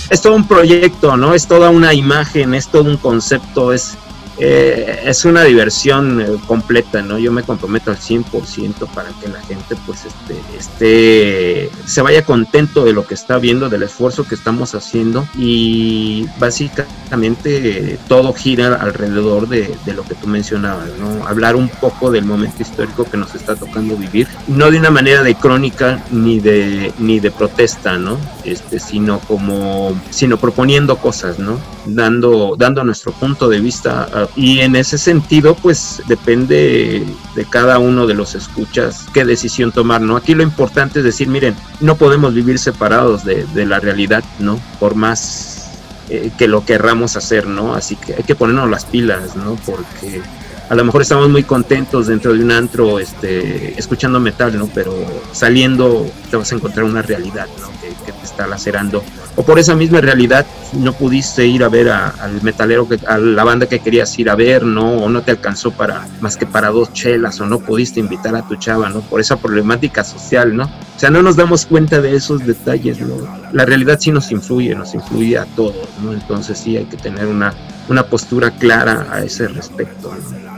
es 0.09 0.21
todo 0.21 0.35
un 0.35 0.45
proyecto, 0.45 1.15
¿no? 1.15 1.33
Es 1.33 1.47
toda 1.47 1.69
una 1.69 1.93
imagen, 1.93 2.53
es 2.53 2.67
todo 2.67 2.83
un 2.83 2.97
concepto, 2.97 3.71
es 3.71 3.97
eh, 4.37 5.03
es 5.05 5.25
una 5.25 5.43
diversión 5.43 6.21
eh, 6.21 6.25
completa, 6.47 7.01
¿no? 7.01 7.19
Yo 7.19 7.31
me 7.31 7.43
comprometo 7.43 7.91
al 7.91 7.97
100% 7.97 8.87
para 8.93 9.09
que 9.19 9.27
la 9.27 9.41
gente 9.41 9.75
pues 9.85 10.05
este, 10.05 10.39
esté, 10.57 11.69
se 11.85 12.01
vaya 12.01 12.23
contento 12.23 12.83
de 12.83 12.93
lo 12.93 13.05
que 13.05 13.13
está 13.13 13.37
viendo, 13.37 13.69
del 13.69 13.83
esfuerzo 13.83 14.27
que 14.27 14.35
estamos 14.35 14.73
haciendo 14.73 15.27
y 15.37 16.27
básicamente 16.39 17.99
todo 18.07 18.33
gira 18.33 18.75
alrededor 18.75 19.47
de, 19.47 19.75
lo 19.93 20.03
que 20.03 20.15
tú 20.15 20.27
mencionabas, 20.27 20.89
¿no? 20.97 21.27
Hablar 21.27 21.55
un 21.55 21.67
poco 21.67 22.09
del 22.09 22.23
momento 22.23 22.61
histórico 22.61 23.03
que 23.03 23.17
nos 23.17 23.35
está 23.35 23.55
tocando 23.55 23.97
vivir, 23.97 24.27
no 24.47 24.71
de 24.71 24.79
una 24.79 24.91
manera 24.91 25.21
de 25.23 25.35
crónica 25.35 26.03
ni 26.11 26.39
de, 26.39 26.93
ni 26.97 27.19
de 27.19 27.31
protesta, 27.31 27.97
¿no? 27.97 28.17
Este, 28.45 28.79
sino 28.79 29.19
como, 29.19 29.99
sino 30.09 30.37
proponiendo 30.37 30.97
cosas, 30.97 31.37
¿no? 31.37 31.59
dando, 31.85 32.55
dando 32.57 32.83
nuestro 32.83 33.11
punto 33.11 33.49
de 33.49 33.59
vista 33.59 34.07
ah, 34.13 34.27
y 34.35 34.59
en 34.59 34.75
ese 34.75 34.97
sentido 34.97 35.55
pues 35.55 36.01
depende 36.07 37.05
de 37.35 37.45
cada 37.45 37.79
uno 37.79 38.07
de 38.07 38.13
los 38.13 38.35
escuchas 38.35 39.05
qué 39.13 39.25
decisión 39.25 39.71
tomar, 39.71 40.01
¿no? 40.01 40.15
Aquí 40.15 40.35
lo 40.35 40.43
importante 40.43 40.99
es 40.99 41.05
decir, 41.05 41.27
miren, 41.27 41.55
no 41.79 41.95
podemos 41.95 42.33
vivir 42.33 42.59
separados 42.59 43.25
de, 43.25 43.45
de 43.53 43.65
la 43.65 43.79
realidad, 43.79 44.23
¿no? 44.39 44.59
Por 44.79 44.95
más 44.95 45.61
eh, 46.09 46.29
que 46.37 46.49
lo 46.49 46.65
querramos 46.65 47.15
hacer, 47.15 47.47
¿no? 47.47 47.73
Así 47.73 47.95
que 47.95 48.15
hay 48.15 48.23
que 48.23 48.35
ponernos 48.35 48.69
las 48.69 48.83
pilas, 48.83 49.35
¿no? 49.37 49.55
Porque 49.65 50.21
a 50.71 50.75
lo 50.75 50.85
mejor 50.85 51.01
estamos 51.01 51.27
muy 51.27 51.43
contentos 51.43 52.07
dentro 52.07 52.33
de 52.33 52.41
un 52.41 52.49
antro 52.49 52.97
este, 52.97 53.77
escuchando 53.77 54.21
metal, 54.21 54.57
¿no? 54.57 54.69
Pero 54.73 54.95
saliendo 55.33 56.09
te 56.29 56.37
vas 56.37 56.49
a 56.53 56.55
encontrar 56.55 56.85
una 56.85 57.01
realidad, 57.01 57.47
¿no? 57.59 57.67
Que, 57.81 57.91
te 58.13 58.23
está 58.23 58.47
lacerando. 58.47 59.03
O 59.35 59.43
por 59.43 59.59
esa 59.59 59.75
misma 59.75 59.99
realidad 59.99 60.45
no 60.71 60.93
pudiste 60.93 61.45
ir 61.45 61.65
a 61.65 61.67
ver 61.67 61.89
al 61.89 62.41
metalero, 62.41 62.87
que, 62.87 62.97
a 63.05 63.17
la 63.17 63.43
banda 63.43 63.65
que 63.65 63.79
querías 63.79 64.17
ir 64.17 64.29
a 64.29 64.35
ver, 64.35 64.63
¿no? 64.63 64.93
O 64.93 65.09
no 65.09 65.23
te 65.23 65.31
alcanzó 65.31 65.71
para 65.71 66.07
más 66.21 66.37
que 66.37 66.45
para 66.45 66.69
dos 66.69 66.93
chelas, 66.93 67.41
o 67.41 67.45
no 67.45 67.59
pudiste 67.59 67.99
invitar 67.99 68.33
a 68.37 68.47
tu 68.47 68.55
chava, 68.55 68.87
¿no? 68.87 69.01
Por 69.01 69.19
esa 69.19 69.35
problemática 69.35 70.05
social, 70.05 70.55
¿no? 70.55 70.63
O 70.63 70.99
sea, 70.99 71.09
no 71.09 71.21
nos 71.21 71.35
damos 71.35 71.65
cuenta 71.65 71.99
de 71.99 72.15
esos 72.15 72.45
detalles, 72.45 73.01
¿no? 73.01 73.17
La 73.51 73.65
realidad 73.65 73.99
sí 73.99 74.09
nos 74.09 74.31
influye, 74.31 74.73
nos 74.73 74.93
influye 74.93 75.37
a 75.37 75.43
todos, 75.47 75.89
¿no? 76.01 76.13
Entonces 76.13 76.57
sí 76.57 76.77
hay 76.77 76.85
que 76.85 76.95
tener 76.95 77.27
una, 77.27 77.53
una 77.89 78.03
postura 78.03 78.51
clara 78.51 79.07
a 79.11 79.21
ese 79.21 79.49
respecto, 79.49 80.15
¿no? 80.15 80.50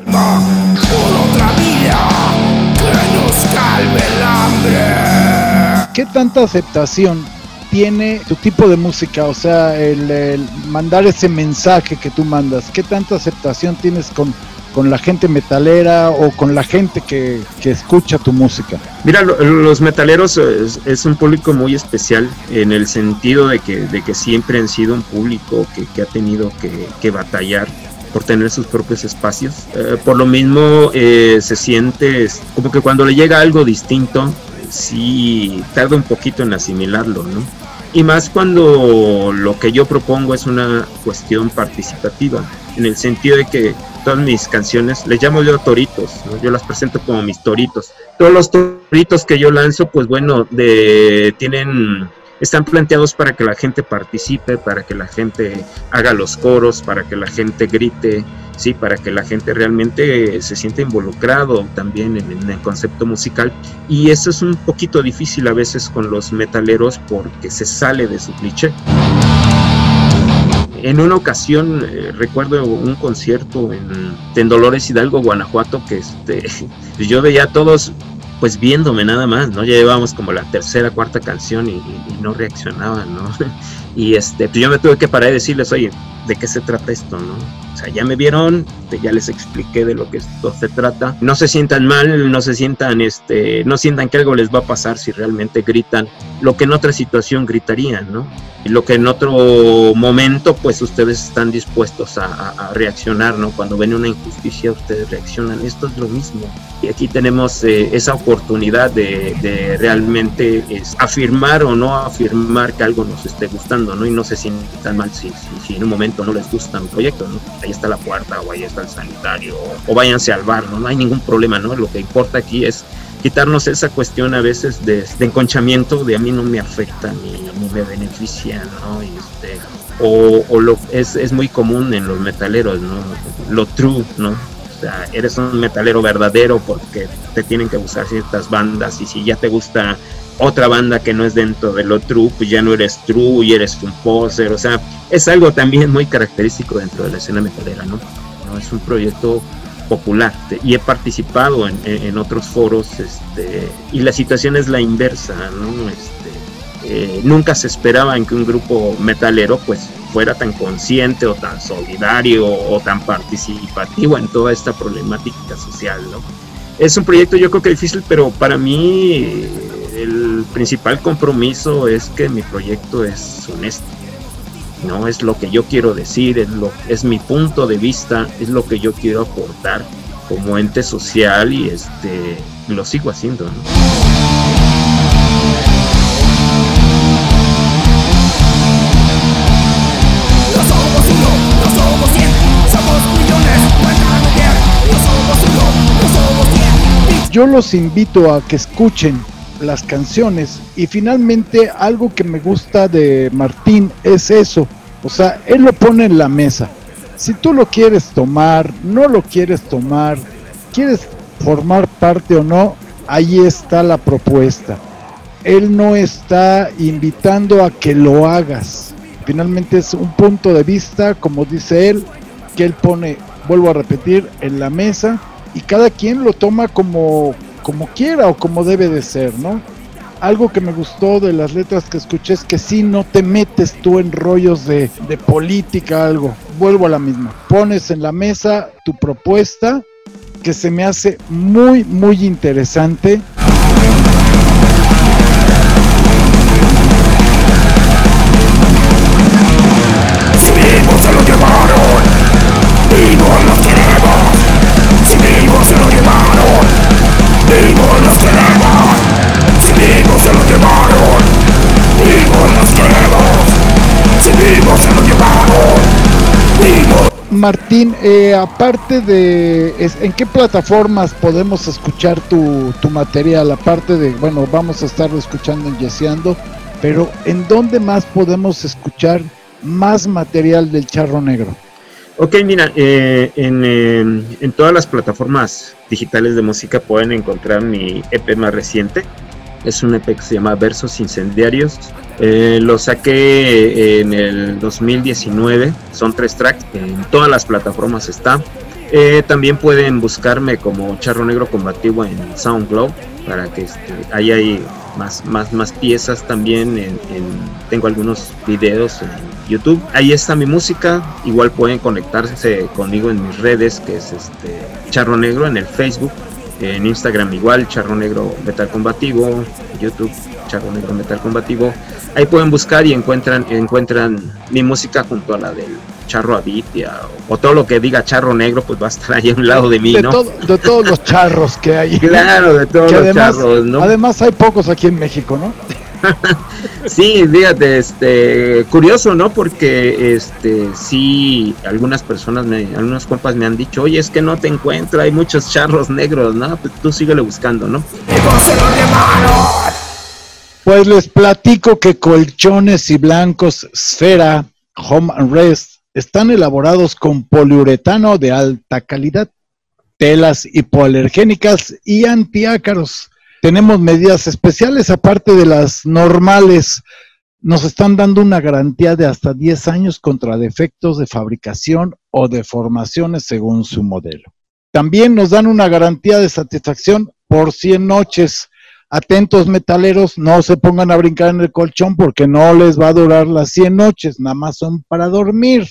¿Qué 5.94 6.06
tanta 6.08 6.44
aceptación 6.44 7.24
tiene 7.70 8.22
tu 8.28 8.36
tipo 8.36 8.68
de 8.68 8.78
música? 8.78 9.26
O 9.26 9.34
sea, 9.34 9.80
el, 9.80 10.48
mandar 10.68 11.06
ese 11.06 11.30
mensaje 11.30 11.96
que 11.98 12.10
tú 12.10 12.26
mandas, 12.26 12.72
¿qué 12.74 12.82
tanta 12.82 13.16
aceptación 13.16 13.76
tienes 13.76 14.08
con, 14.10 14.34
con 14.74 14.90
la 14.90 14.98
gente 14.98 15.28
metalera 15.28 16.10
o 16.10 16.32
con 16.32 16.56
la 16.56 16.64
gente 16.64 17.02
que, 17.02 17.42
escucha 17.64 18.18
tu 18.18 18.34
música? 18.34 18.80
Mira, 19.04 19.22
los 19.22 19.82
metaleros 19.82 20.38
es, 20.38 21.06
un 21.06 21.16
público 21.16 21.54
muy 21.54 21.76
especial 21.76 22.28
en 22.50 22.72
el 22.72 22.88
sentido 22.88 23.48
de 23.48 23.60
que, 23.60 23.82
de 23.82 24.02
que 24.02 24.16
siempre 24.16 24.60
han 24.60 24.68
sido 24.68 24.96
un 24.96 25.04
público 25.04 25.68
que, 25.94 26.02
ha 26.02 26.06
tenido 26.06 26.52
que, 26.60 26.88
que 27.02 27.12
batallar 27.12 27.68
por 28.14 28.24
tener 28.24 28.50
sus 28.52 28.68
propios 28.68 29.04
espacios. 29.04 29.54
Eh, 29.76 29.98
por 30.06 30.16
lo 30.16 30.26
mismo 30.26 30.92
eh, 30.94 31.40
se 31.42 31.56
siente 31.56 32.28
como 32.56 32.72
que 32.72 32.80
cuando 32.80 33.04
le 33.04 33.16
llega 33.16 33.40
algo 33.40 33.66
distinto, 33.66 34.32
sí 34.70 35.64
tarda 35.74 35.96
un 35.96 36.04
poquito 36.04 36.44
en 36.44 36.54
asimilarlo, 36.54 37.24
¿no? 37.24 37.44
Y 37.96 38.04
más 38.04 38.30
cuando 38.30 39.32
lo 39.34 39.60
que 39.60 39.72
yo 39.72 39.86
propongo 39.86 40.34
es 40.34 40.48
una 40.48 40.88
cuestión 41.04 41.50
participativa, 41.50 42.44
en 42.76 42.88
el 42.88 42.96
sentido 42.96 43.38
de 43.38 43.46
que 43.46 43.76
todas 44.04 44.18
mis 44.18 44.48
canciones, 44.48 45.06
les 45.06 45.22
llamo 45.22 45.44
yo 45.44 45.60
toritos, 45.60 46.12
yo 46.42 46.50
las 46.50 46.64
presento 46.64 47.00
como 47.00 47.22
mis 47.22 47.44
toritos. 47.44 47.92
Todos 48.18 48.34
los 48.34 48.50
toritos 48.50 49.26
que 49.26 49.38
yo 49.38 49.52
lanzo, 49.52 49.92
pues 49.92 50.08
bueno, 50.08 50.48
tienen 51.38 52.10
están 52.44 52.66
planteados 52.66 53.14
para 53.14 53.34
que 53.34 53.46
la 53.46 53.56
gente 53.56 53.84
participe, 53.84 54.58
para 54.58 54.84
que 54.84 54.94
la 54.94 55.08
gente 55.08 55.64
haga 55.92 56.14
los 56.14 56.36
coros, 56.36 56.82
para 56.82 57.06
que 57.06 57.16
la 57.16 57.26
gente 57.26 57.68
grite, 57.68 58.26
sí, 58.58 58.74
para 58.74 58.98
que 58.98 59.12
la 59.12 59.24
gente 59.24 59.54
realmente 59.54 60.42
se 60.42 60.58
sienta 60.58 60.82
involucrado 60.82 61.66
también 61.74 62.18
en, 62.18 62.50
el 62.50 62.60
concepto 62.60 63.06
musical. 63.06 63.54
Y 63.88 64.10
eso 64.10 64.30
es 64.30 64.42
un 64.42 64.58
poquito 64.58 65.02
difícil 65.02 65.48
a 65.48 65.54
veces 65.54 65.90
con 65.90 66.12
los 66.12 66.34
metaleros 66.34 67.00
porque 67.08 67.50
se 67.50 67.64
sale 67.64 68.08
de 68.08 68.20
su 68.20 68.34
cliché. 68.34 68.74
En 70.82 71.00
una 71.00 71.16
ocasión 71.16 71.88
eh, 71.90 72.12
recuerdo 72.12 72.66
un 72.66 72.96
concierto 72.96 73.72
en, 73.72 74.18
en, 74.36 74.50
Dolores 74.50 74.90
Hidalgo, 74.90 75.22
Guanajuato, 75.22 75.82
que 75.88 76.00
este, 76.00 76.46
yo 77.00 77.22
veía 77.22 77.44
a 77.44 77.48
todos 77.48 77.94
pues 78.44 78.60
viéndome 78.60 79.06
nada 79.06 79.26
más, 79.26 79.52
¿no? 79.52 79.64
Ya 79.64 79.76
llevábamos 79.76 80.14
como 80.14 80.34
la 80.34 80.44
tercera, 80.44 80.92
cuarta 80.92 81.22
canción 81.22 81.70
y, 81.70 81.82
no 82.20 82.34
reaccionaban, 82.34 83.16
¿no? 83.16 83.32
Y 83.96 84.16
este, 84.16 84.50
pues 84.50 84.60
yo 84.60 84.70
me 84.70 84.80
tuve 84.80 84.98
que 84.98 85.08
parar 85.08 85.30
y 85.30 85.36
decirles, 85.36 85.72
oye, 85.72 85.92
¿de 86.28 86.36
qué 86.36 86.46
se 86.46 86.60
trata 86.60 86.92
esto, 86.92 87.18
no? 87.18 87.36
Sea, 87.84 87.94
ya 87.94 88.06
me 88.06 88.16
vieron, 88.16 88.66
ya 89.02 89.12
les 89.12 89.30
expliqué 89.30 89.86
de 89.86 89.96
lo 89.96 90.10
que 90.10 90.18
esto 90.18 90.54
se 90.58 90.70
trata. 90.70 91.16
No 91.22 91.36
se 91.36 91.48
sientan 91.48 91.86
mal, 91.86 92.32
no 92.32 92.42
se 92.42 92.54
sientan, 92.54 93.02
este, 93.02 93.64
no 93.66 93.78
sientan 93.78 94.10
que 94.10 94.18
algo 94.18 94.36
les 94.36 94.54
va 94.54 94.60
a 94.60 94.64
pasar 94.64 94.98
si 94.98 95.12
realmente 95.12 95.62
gritan 95.62 96.08
lo 96.42 96.56
que 96.56 96.66
en 96.66 96.74
otra 96.74 96.92
situación 96.92 97.46
gritarían, 97.46 98.12
¿no? 98.12 98.28
Y 98.66 98.70
lo 98.70 98.86
que 98.86 98.94
en 98.94 99.08
otro 99.08 99.94
momento, 99.94 100.56
pues 100.56 100.82
ustedes 100.82 101.22
están 101.22 101.52
dispuestos 101.52 102.18
a, 102.18 102.72
reaccionar, 102.74 103.38
¿no? 103.38 103.52
Cuando 103.52 103.78
ven 103.78 103.94
una 103.94 104.08
injusticia, 104.08 104.72
ustedes 104.72 105.10
reaccionan. 105.10 105.66
Esto 105.66 105.88
es 105.88 105.98
lo 105.98 106.08
mismo. 106.08 106.42
Y 106.82 106.88
aquí 106.88 107.10
tenemos 107.10 107.64
eh, 107.66 107.90
esa 107.92 108.14
oportunidad 108.14 108.90
de, 108.92 109.78
realmente 109.80 110.64
es, 110.70 110.96
afirmar 110.98 111.64
o 111.64 111.76
no 111.76 111.98
afirmar 111.98 112.74
que 112.74 112.84
algo 112.84 113.04
nos 113.04 113.26
esté 113.26 113.48
gustando, 113.48 113.96
¿no? 113.96 114.06
Y 114.06 114.12
no 114.12 114.24
se 114.24 114.38
sientan 114.38 114.96
mal 114.96 115.12
si, 115.12 115.32
si, 115.68 115.76
en 115.76 115.84
un 115.84 115.90
momento 115.90 116.24
no 116.24 116.32
les 116.32 116.50
gusta 116.50 116.80
un 116.80 116.88
proyecto, 116.88 117.28
¿no? 117.28 117.40
Ahí 117.62 117.72
está 117.74 117.88
la 117.88 117.98
puerta 117.98 118.42
o 118.42 118.52
ahí 118.52 118.64
está 118.64 118.82
el 118.82 118.90
sanitario 118.90 119.56
o, 119.88 119.94
váyanse 119.94 120.32
al 120.32 120.44
bar, 120.44 120.70
¿no? 120.70 120.80
No 120.80 120.88
hay 120.88 120.96
ningún 120.96 121.20
problema, 121.20 121.60
¿no? 121.60 121.76
Lo 121.76 121.92
que 121.92 122.00
importa 122.00 122.38
aquí 122.38 122.66
es 122.66 122.86
quitarnos 123.22 123.68
esa 123.68 123.90
cuestión 123.90 124.34
a 124.34 124.42
veces 124.42 124.86
de, 124.86 125.06
enconchamiento 125.20 126.04
de 126.04 126.16
a 126.16 126.20
mí 126.20 126.32
no 126.32 126.44
me 126.44 126.60
afecta 126.60 127.14
ni, 127.14 127.50
me 127.74 127.82
beneficia, 127.82 128.64
¿no? 128.82 129.02
este, 129.02 129.60
o, 130.00 130.60
lo, 130.60 130.78
es, 130.92 131.16
es, 131.16 131.32
muy 131.32 131.48
común 131.48 131.94
en 131.94 132.08
los 132.08 132.20
metaleros, 132.20 132.82
¿no? 132.82 132.98
Lo 133.50 133.66
true, 133.66 134.04
¿no? 134.18 134.32
O 134.32 134.82
sea, 134.82 135.08
eres 135.14 135.38
un 135.38 135.60
metalero 135.60 136.02
verdadero 136.02 136.60
porque 136.60 137.08
te 137.34 137.44
tienen 137.44 137.70
que 137.70 137.78
gustar 137.78 138.06
ciertas 138.08 138.50
bandas 138.50 139.00
y 139.00 139.06
si 139.06 139.24
ya 139.24 139.36
te 139.38 139.48
gusta 139.48 139.98
otra 140.40 140.68
banda 140.68 141.00
que 141.00 141.14
no 141.14 141.26
es 141.26 141.34
dentro 141.34 141.74
de 141.74 141.84
lo 141.84 142.00
true, 142.00 142.32
pues 142.38 142.50
ya 142.50 142.62
no 142.62 142.74
eres 142.74 143.00
true 143.06 143.46
y 143.46 143.54
eres 143.54 143.78
un 143.82 143.92
poser, 144.04 144.52
o 144.52 144.58
sea, 144.58 144.80
es 145.10 145.28
algo 145.28 145.52
también 145.52 145.92
muy 145.92 146.06
característico 146.06 146.80
dentro 146.80 147.04
de 147.04 147.12
la 147.12 147.18
escena 147.18 147.42
metalera, 147.42 147.84
¿no? 147.86 148.00
¿No? 148.48 148.58
Es 148.58 148.72
un 148.72 148.80
proyecto 148.80 149.42
popular 149.90 150.34
y 150.64 150.76
he 150.76 150.80
participado 150.80 151.68
en, 151.68 152.18
otros 152.18 152.46
foros 152.46 153.00
este, 153.00 153.70
y 153.92 154.00
la 154.00 154.12
situación 154.12 154.56
es 154.56 154.68
la 154.68 154.80
inversa, 154.80 155.36
¿no? 155.52 155.90
Este, 155.90 156.24
eh, 156.86 157.22
nunca 157.24 157.54
se 157.56 157.68
esperaba 157.68 158.18
en 158.18 158.26
que 158.26 158.36
un 158.36 158.46
grupo 158.46 158.96
metalero 159.00 159.58
pues 159.60 159.90
fuera 160.12 160.36
tan 160.36 160.54
consciente 160.54 161.26
o 161.26 161.34
tan 161.34 161.60
solidario 161.62 162.46
o 162.46 162.80
tan 162.80 163.02
participativo 163.06 164.18
en 164.18 164.28
toda 164.28 164.52
esta 164.52 164.74
problemática 164.74 165.58
social, 165.58 166.02
¿no? 166.12 166.22
Es 166.80 166.98
un 166.98 167.06
proyecto 167.06 167.38
yo 167.38 167.52
creo 167.52 167.62
que 167.62 167.70
difícil, 167.70 168.04
pero 168.08 168.32
para 168.32 168.58
mí 168.58 169.48
el 170.04 170.46
principal 170.54 171.00
compromiso 171.00 171.88
es 171.88 172.10
que 172.10 172.30
mi 172.30 172.42
proyecto 172.42 173.04
es 173.04 173.48
honesto 173.50 173.88
no 174.88 175.08
es 175.08 175.22
lo 175.22 175.38
que 175.38 175.50
yo 175.50 175.64
quiero 175.64 175.94
decir, 175.94 176.38
es, 176.40 176.50
lo, 176.50 176.72
mi 177.04 177.20
punto 177.20 177.68
de 177.68 177.78
vista, 177.78 178.28
es 178.40 178.50
lo 178.50 178.66
que 178.66 178.80
yo 178.80 178.92
quiero 178.94 179.22
aportar 179.22 179.86
como 180.28 180.58
ente 180.58 180.84
social 180.84 181.54
y 181.54 181.70
este 181.70 182.38
lo 182.68 182.86
sigo 182.86 183.10
haciendo. 183.10 183.50
Yo 197.32 197.48
los 197.48 197.74
invito 197.74 198.32
a 198.32 198.46
que 198.46 198.58
escuchen 198.58 199.24
las 199.64 199.84
canciones. 199.84 200.60
Y 200.76 200.88
finalmente 200.88 201.70
algo 201.70 202.14
que 202.14 202.24
me 202.24 202.40
gusta 202.40 202.88
de 202.88 203.30
Martín 203.34 203.92
es 204.04 204.30
eso. 204.30 204.68
O 205.04 205.10
sea, 205.10 205.42
él 205.46 205.64
lo 205.64 205.74
pone 205.74 206.06
en 206.06 206.18
la 206.18 206.30
mesa. 206.30 206.70
Si 207.16 207.34
tú 207.34 207.54
lo 207.54 207.66
quieres 207.66 208.06
tomar, 208.06 208.74
no 208.84 209.08
lo 209.08 209.22
quieres 209.22 209.62
tomar, 209.62 210.18
quieres 210.74 211.08
formar 211.40 211.88
parte 211.88 212.36
o 212.36 212.44
no, 212.44 212.76
ahí 213.08 213.40
está 213.40 213.84
la 213.84 213.98
propuesta. 213.98 214.78
Él 215.44 215.76
no 215.76 215.96
está 215.96 216.70
invitando 216.80 217.64
a 217.64 217.72
que 217.72 217.94
lo 217.94 218.28
hagas. 218.28 218.94
Finalmente 219.26 219.78
es 219.78 219.94
un 219.94 220.12
punto 220.14 220.54
de 220.54 220.64
vista, 220.64 221.16
como 221.16 221.46
dice 221.46 221.90
él, 221.90 222.06
que 222.56 222.66
él 222.66 222.74
pone, 222.74 223.18
vuelvo 223.48 223.70
a 223.70 223.74
repetir, 223.74 224.30
en 224.42 224.60
la 224.60 224.70
mesa 224.70 225.20
y 225.54 225.62
cada 225.62 225.90
quien 225.90 226.24
lo 226.24 226.34
toma 226.34 226.68
como, 226.68 227.36
como 227.64 227.88
quiera 227.88 228.28
o 228.28 228.36
como 228.36 228.64
debe 228.64 228.90
de 228.90 229.02
ser, 229.02 229.34
¿no? 229.40 229.62
Algo 230.20 230.50
que 230.50 230.62
me 230.62 230.72
gustó 230.72 231.20
de 231.20 231.34
las 231.34 231.54
letras 231.54 231.86
que 231.90 231.98
escuché 231.98 232.34
es 232.34 232.44
que 232.44 232.58
si 232.58 232.84
no 232.84 233.04
te 233.04 233.24
metes 233.24 233.74
tú 233.82 234.00
en 234.00 234.12
rollos 234.12 234.66
de, 234.66 234.90
de 235.08 235.18
política, 235.18 236.06
algo. 236.06 236.34
Vuelvo 236.60 236.86
a 236.86 236.90
la 236.90 237.00
misma. 237.00 237.34
Pones 237.50 237.92
en 237.92 238.02
la 238.02 238.12
mesa 238.12 238.70
tu 238.86 238.96
propuesta 238.96 239.82
que 240.44 240.54
se 240.54 240.70
me 240.70 240.84
hace 240.84 241.18
muy, 241.30 241.84
muy 241.84 242.26
interesante. 242.26 243.22
Martín, 267.34 267.96
eh, 268.02 268.34
aparte 268.34 269.02
de, 269.02 269.74
¿en 269.80 270.14
qué 270.14 270.26
plataformas 270.26 271.14
podemos 271.14 271.68
escuchar 271.68 272.20
tu, 272.22 272.74
tu, 272.82 272.90
material? 272.90 273.52
Aparte 273.52 273.98
de, 273.98 274.12
bueno, 274.12 274.48
vamos 274.52 274.84
a 274.84 274.86
estarlo 274.86 275.18
escuchando 275.18 275.70
en 275.70 275.78
Yeseando, 275.78 276.38
pero 276.82 277.10
¿en 277.26 277.48
dónde 277.48 277.80
más 277.80 278.06
podemos 278.06 278.66
escuchar 278.66 279.22
más 279.62 280.08
material 280.08 280.72
del 280.72 280.86
Charro 280.86 281.22
Negro? 281.22 281.56
Ok, 282.18 282.36
mira, 282.46 282.72
eh, 282.76 283.32
en, 283.36 283.64
en, 284.40 284.52
todas 284.52 284.72
las 284.72 284.86
plataformas 284.86 285.76
digitales 285.90 286.36
de 286.36 286.44
música 286.44 286.80
pueden 286.80 287.12
encontrar 287.12 287.64
mi 287.64 288.04
EP 288.12 288.36
más 288.36 288.54
reciente. 288.54 289.04
Es 289.66 289.82
un 289.82 289.96
EP 289.96 290.06
que 290.06 290.22
se 290.22 290.36
llama 290.36 290.54
Versos 290.56 291.00
Incendiarios. 291.00 291.80
Eh, 292.20 292.60
lo 292.62 292.78
saqué 292.78 294.02
en 294.02 294.14
el 294.14 294.60
2019, 294.60 295.74
son 295.92 296.14
tres 296.14 296.36
tracks, 296.36 296.66
en 296.74 297.04
todas 297.06 297.30
las 297.30 297.46
plataformas 297.46 298.10
está. 298.10 298.42
Eh, 298.92 299.24
también 299.26 299.58
pueden 299.58 300.00
buscarme 300.00 300.58
como 300.58 300.96
Charro 301.00 301.26
Negro 301.26 301.48
Combativo 301.48 302.06
en 302.06 302.16
SoundCloud 302.38 302.92
para 303.26 303.52
que 303.52 303.64
este, 303.64 303.94
ahí 304.12 304.32
hay 304.32 304.64
más, 304.98 305.26
más, 305.26 305.52
más 305.52 305.72
piezas 305.72 306.28
también. 306.28 306.78
En, 306.78 307.00
tengo 307.72 307.88
algunos 307.88 308.30
videos 308.46 309.02
en 309.02 309.10
YouTube. 309.50 309.82
Ahí 309.94 310.14
está 310.14 310.36
mi 310.36 310.46
música. 310.46 311.02
Igual 311.26 311.50
pueden 311.50 311.80
conectarse 311.80 312.68
conmigo 312.76 313.10
en 313.10 313.28
mis 313.28 313.40
redes, 313.40 313.80
que 313.80 313.96
es 313.98 314.12
este 314.14 314.60
Charro 314.92 315.18
Negro 315.18 315.48
en 315.48 315.58
el 315.58 315.66
Facebook, 315.66 316.12
en 316.64 316.86
Instagram 316.86 317.34
igual, 317.34 317.68
Charro 317.68 317.96
Negro 317.96 318.36
Metal 318.46 318.68
Combativo, 318.70 319.44
YouTube, 319.80 320.12
Charro 320.48 320.72
Negro 320.72 320.94
Metal 320.94 321.20
Combativo. 321.20 321.74
Ahí 322.16 322.26
pueden 322.26 322.50
buscar 322.50 322.86
y 322.86 322.94
encuentran, 322.94 323.46
encuentran 323.50 324.20
mi 324.52 324.64
música 324.64 325.04
junto 325.04 325.34
a 325.34 325.38
la 325.38 325.52
del 325.52 325.78
charro 326.08 326.36
abitia 326.36 327.02
o, 327.30 327.38
todo 327.38 327.54
lo 327.54 327.66
que 327.66 327.80
diga 327.80 328.04
charro 328.04 328.34
negro, 328.34 328.62
pues 328.62 328.82
va 328.82 328.88
a 328.88 328.90
estar 328.90 329.16
ahí 329.16 329.32
a 329.32 329.36
un 329.36 329.48
lado 329.48 329.70
de 329.70 329.80
mí, 329.80 329.94
¿no? 329.94 330.24
de 330.24 330.58
todos 330.58 330.88
los 330.88 331.04
charros 331.04 331.58
que 331.58 331.78
hay. 331.78 332.00
Claro, 332.14 332.54
de 332.54 332.66
todos 332.66 332.92
los 332.92 333.14
charros, 333.14 333.66
¿no? 333.66 333.82
Además 333.82 334.22
hay 334.22 334.32
pocos 334.32 334.70
aquí 334.70 334.88
en 334.88 335.00
México, 335.00 335.38
¿no? 335.38 335.54
sí, 336.86 337.26
fíjate, 337.28 337.78
este, 337.78 338.66
curioso, 338.70 339.16
¿no? 339.16 339.34
Porque, 339.34 340.16
este, 340.16 340.70
sí, 340.76 341.56
algunas 341.66 342.04
personas, 342.04 342.46
me, 342.46 342.68
algunos 342.76 343.06
compas 343.06 343.36
me 343.36 343.46
han 343.46 343.58
dicho, 343.58 343.84
oye, 343.84 344.00
es 344.00 344.10
que 344.10 344.22
no 344.22 344.38
te 344.38 344.48
encuentro, 344.48 345.02
hay 345.02 345.12
muchos 345.12 345.52
charros 345.52 345.90
negros, 345.90 346.36
¿no? 346.36 346.58
Pues 346.58 346.74
tú 346.82 346.92
síguele 346.92 347.22
buscando, 347.22 347.68
¿no? 347.68 347.84
Pues 350.64 350.88
les 350.88 351.10
platico 351.10 351.80
que 351.80 352.00
colchones 352.00 352.90
y 352.90 352.98
blancos 352.98 353.68
Sfera 353.74 354.46
Home 354.78 355.14
and 355.16 355.34
Rest 355.34 355.74
están 355.94 356.32
elaborados 356.32 356.96
con 356.96 357.24
poliuretano 357.24 358.18
de 358.18 358.32
alta 358.32 358.82
calidad, 358.82 359.30
telas 359.98 360.46
hipoalergénicas 360.46 361.76
y 361.84 362.06
antiácaros. 362.06 363.12
Tenemos 363.44 363.78
medidas 363.78 364.26
especiales 364.28 364.90
aparte 364.90 365.36
de 365.36 365.46
las 365.46 365.86
normales. 365.86 366.82
Nos 367.42 367.66
están 367.66 367.98
dando 367.98 368.22
una 368.22 368.40
garantía 368.40 368.96
de 368.96 369.06
hasta 369.06 369.34
10 369.34 369.68
años 369.68 370.00
contra 370.00 370.38
defectos 370.38 370.98
de 370.98 371.08
fabricación 371.08 371.94
o 372.10 372.30
deformaciones 372.30 373.26
según 373.26 373.66
su 373.66 373.84
modelo. 373.84 374.34
También 374.72 375.14
nos 375.14 375.32
dan 375.32 375.48
una 375.48 375.68
garantía 375.68 376.20
de 376.20 376.30
satisfacción 376.30 377.12
por 377.28 377.52
100 377.52 377.86
noches 377.86 378.48
atentos 378.90 379.48
metaleros, 379.48 380.18
no 380.18 380.42
se 380.42 380.56
pongan 380.56 380.92
a 380.92 380.96
brincar 380.96 381.32
en 381.32 381.42
el 381.42 381.52
colchón 381.52 381.98
porque 381.98 382.30
no 382.30 382.54
les 382.54 382.80
va 382.80 382.88
a 382.88 382.94
durar 382.94 383.28
las 383.28 383.50
100 383.50 383.76
noches, 383.76 384.22
nada 384.22 384.36
más 384.36 384.56
son 384.56 384.84
para 384.88 385.10
dormir. 385.10 385.68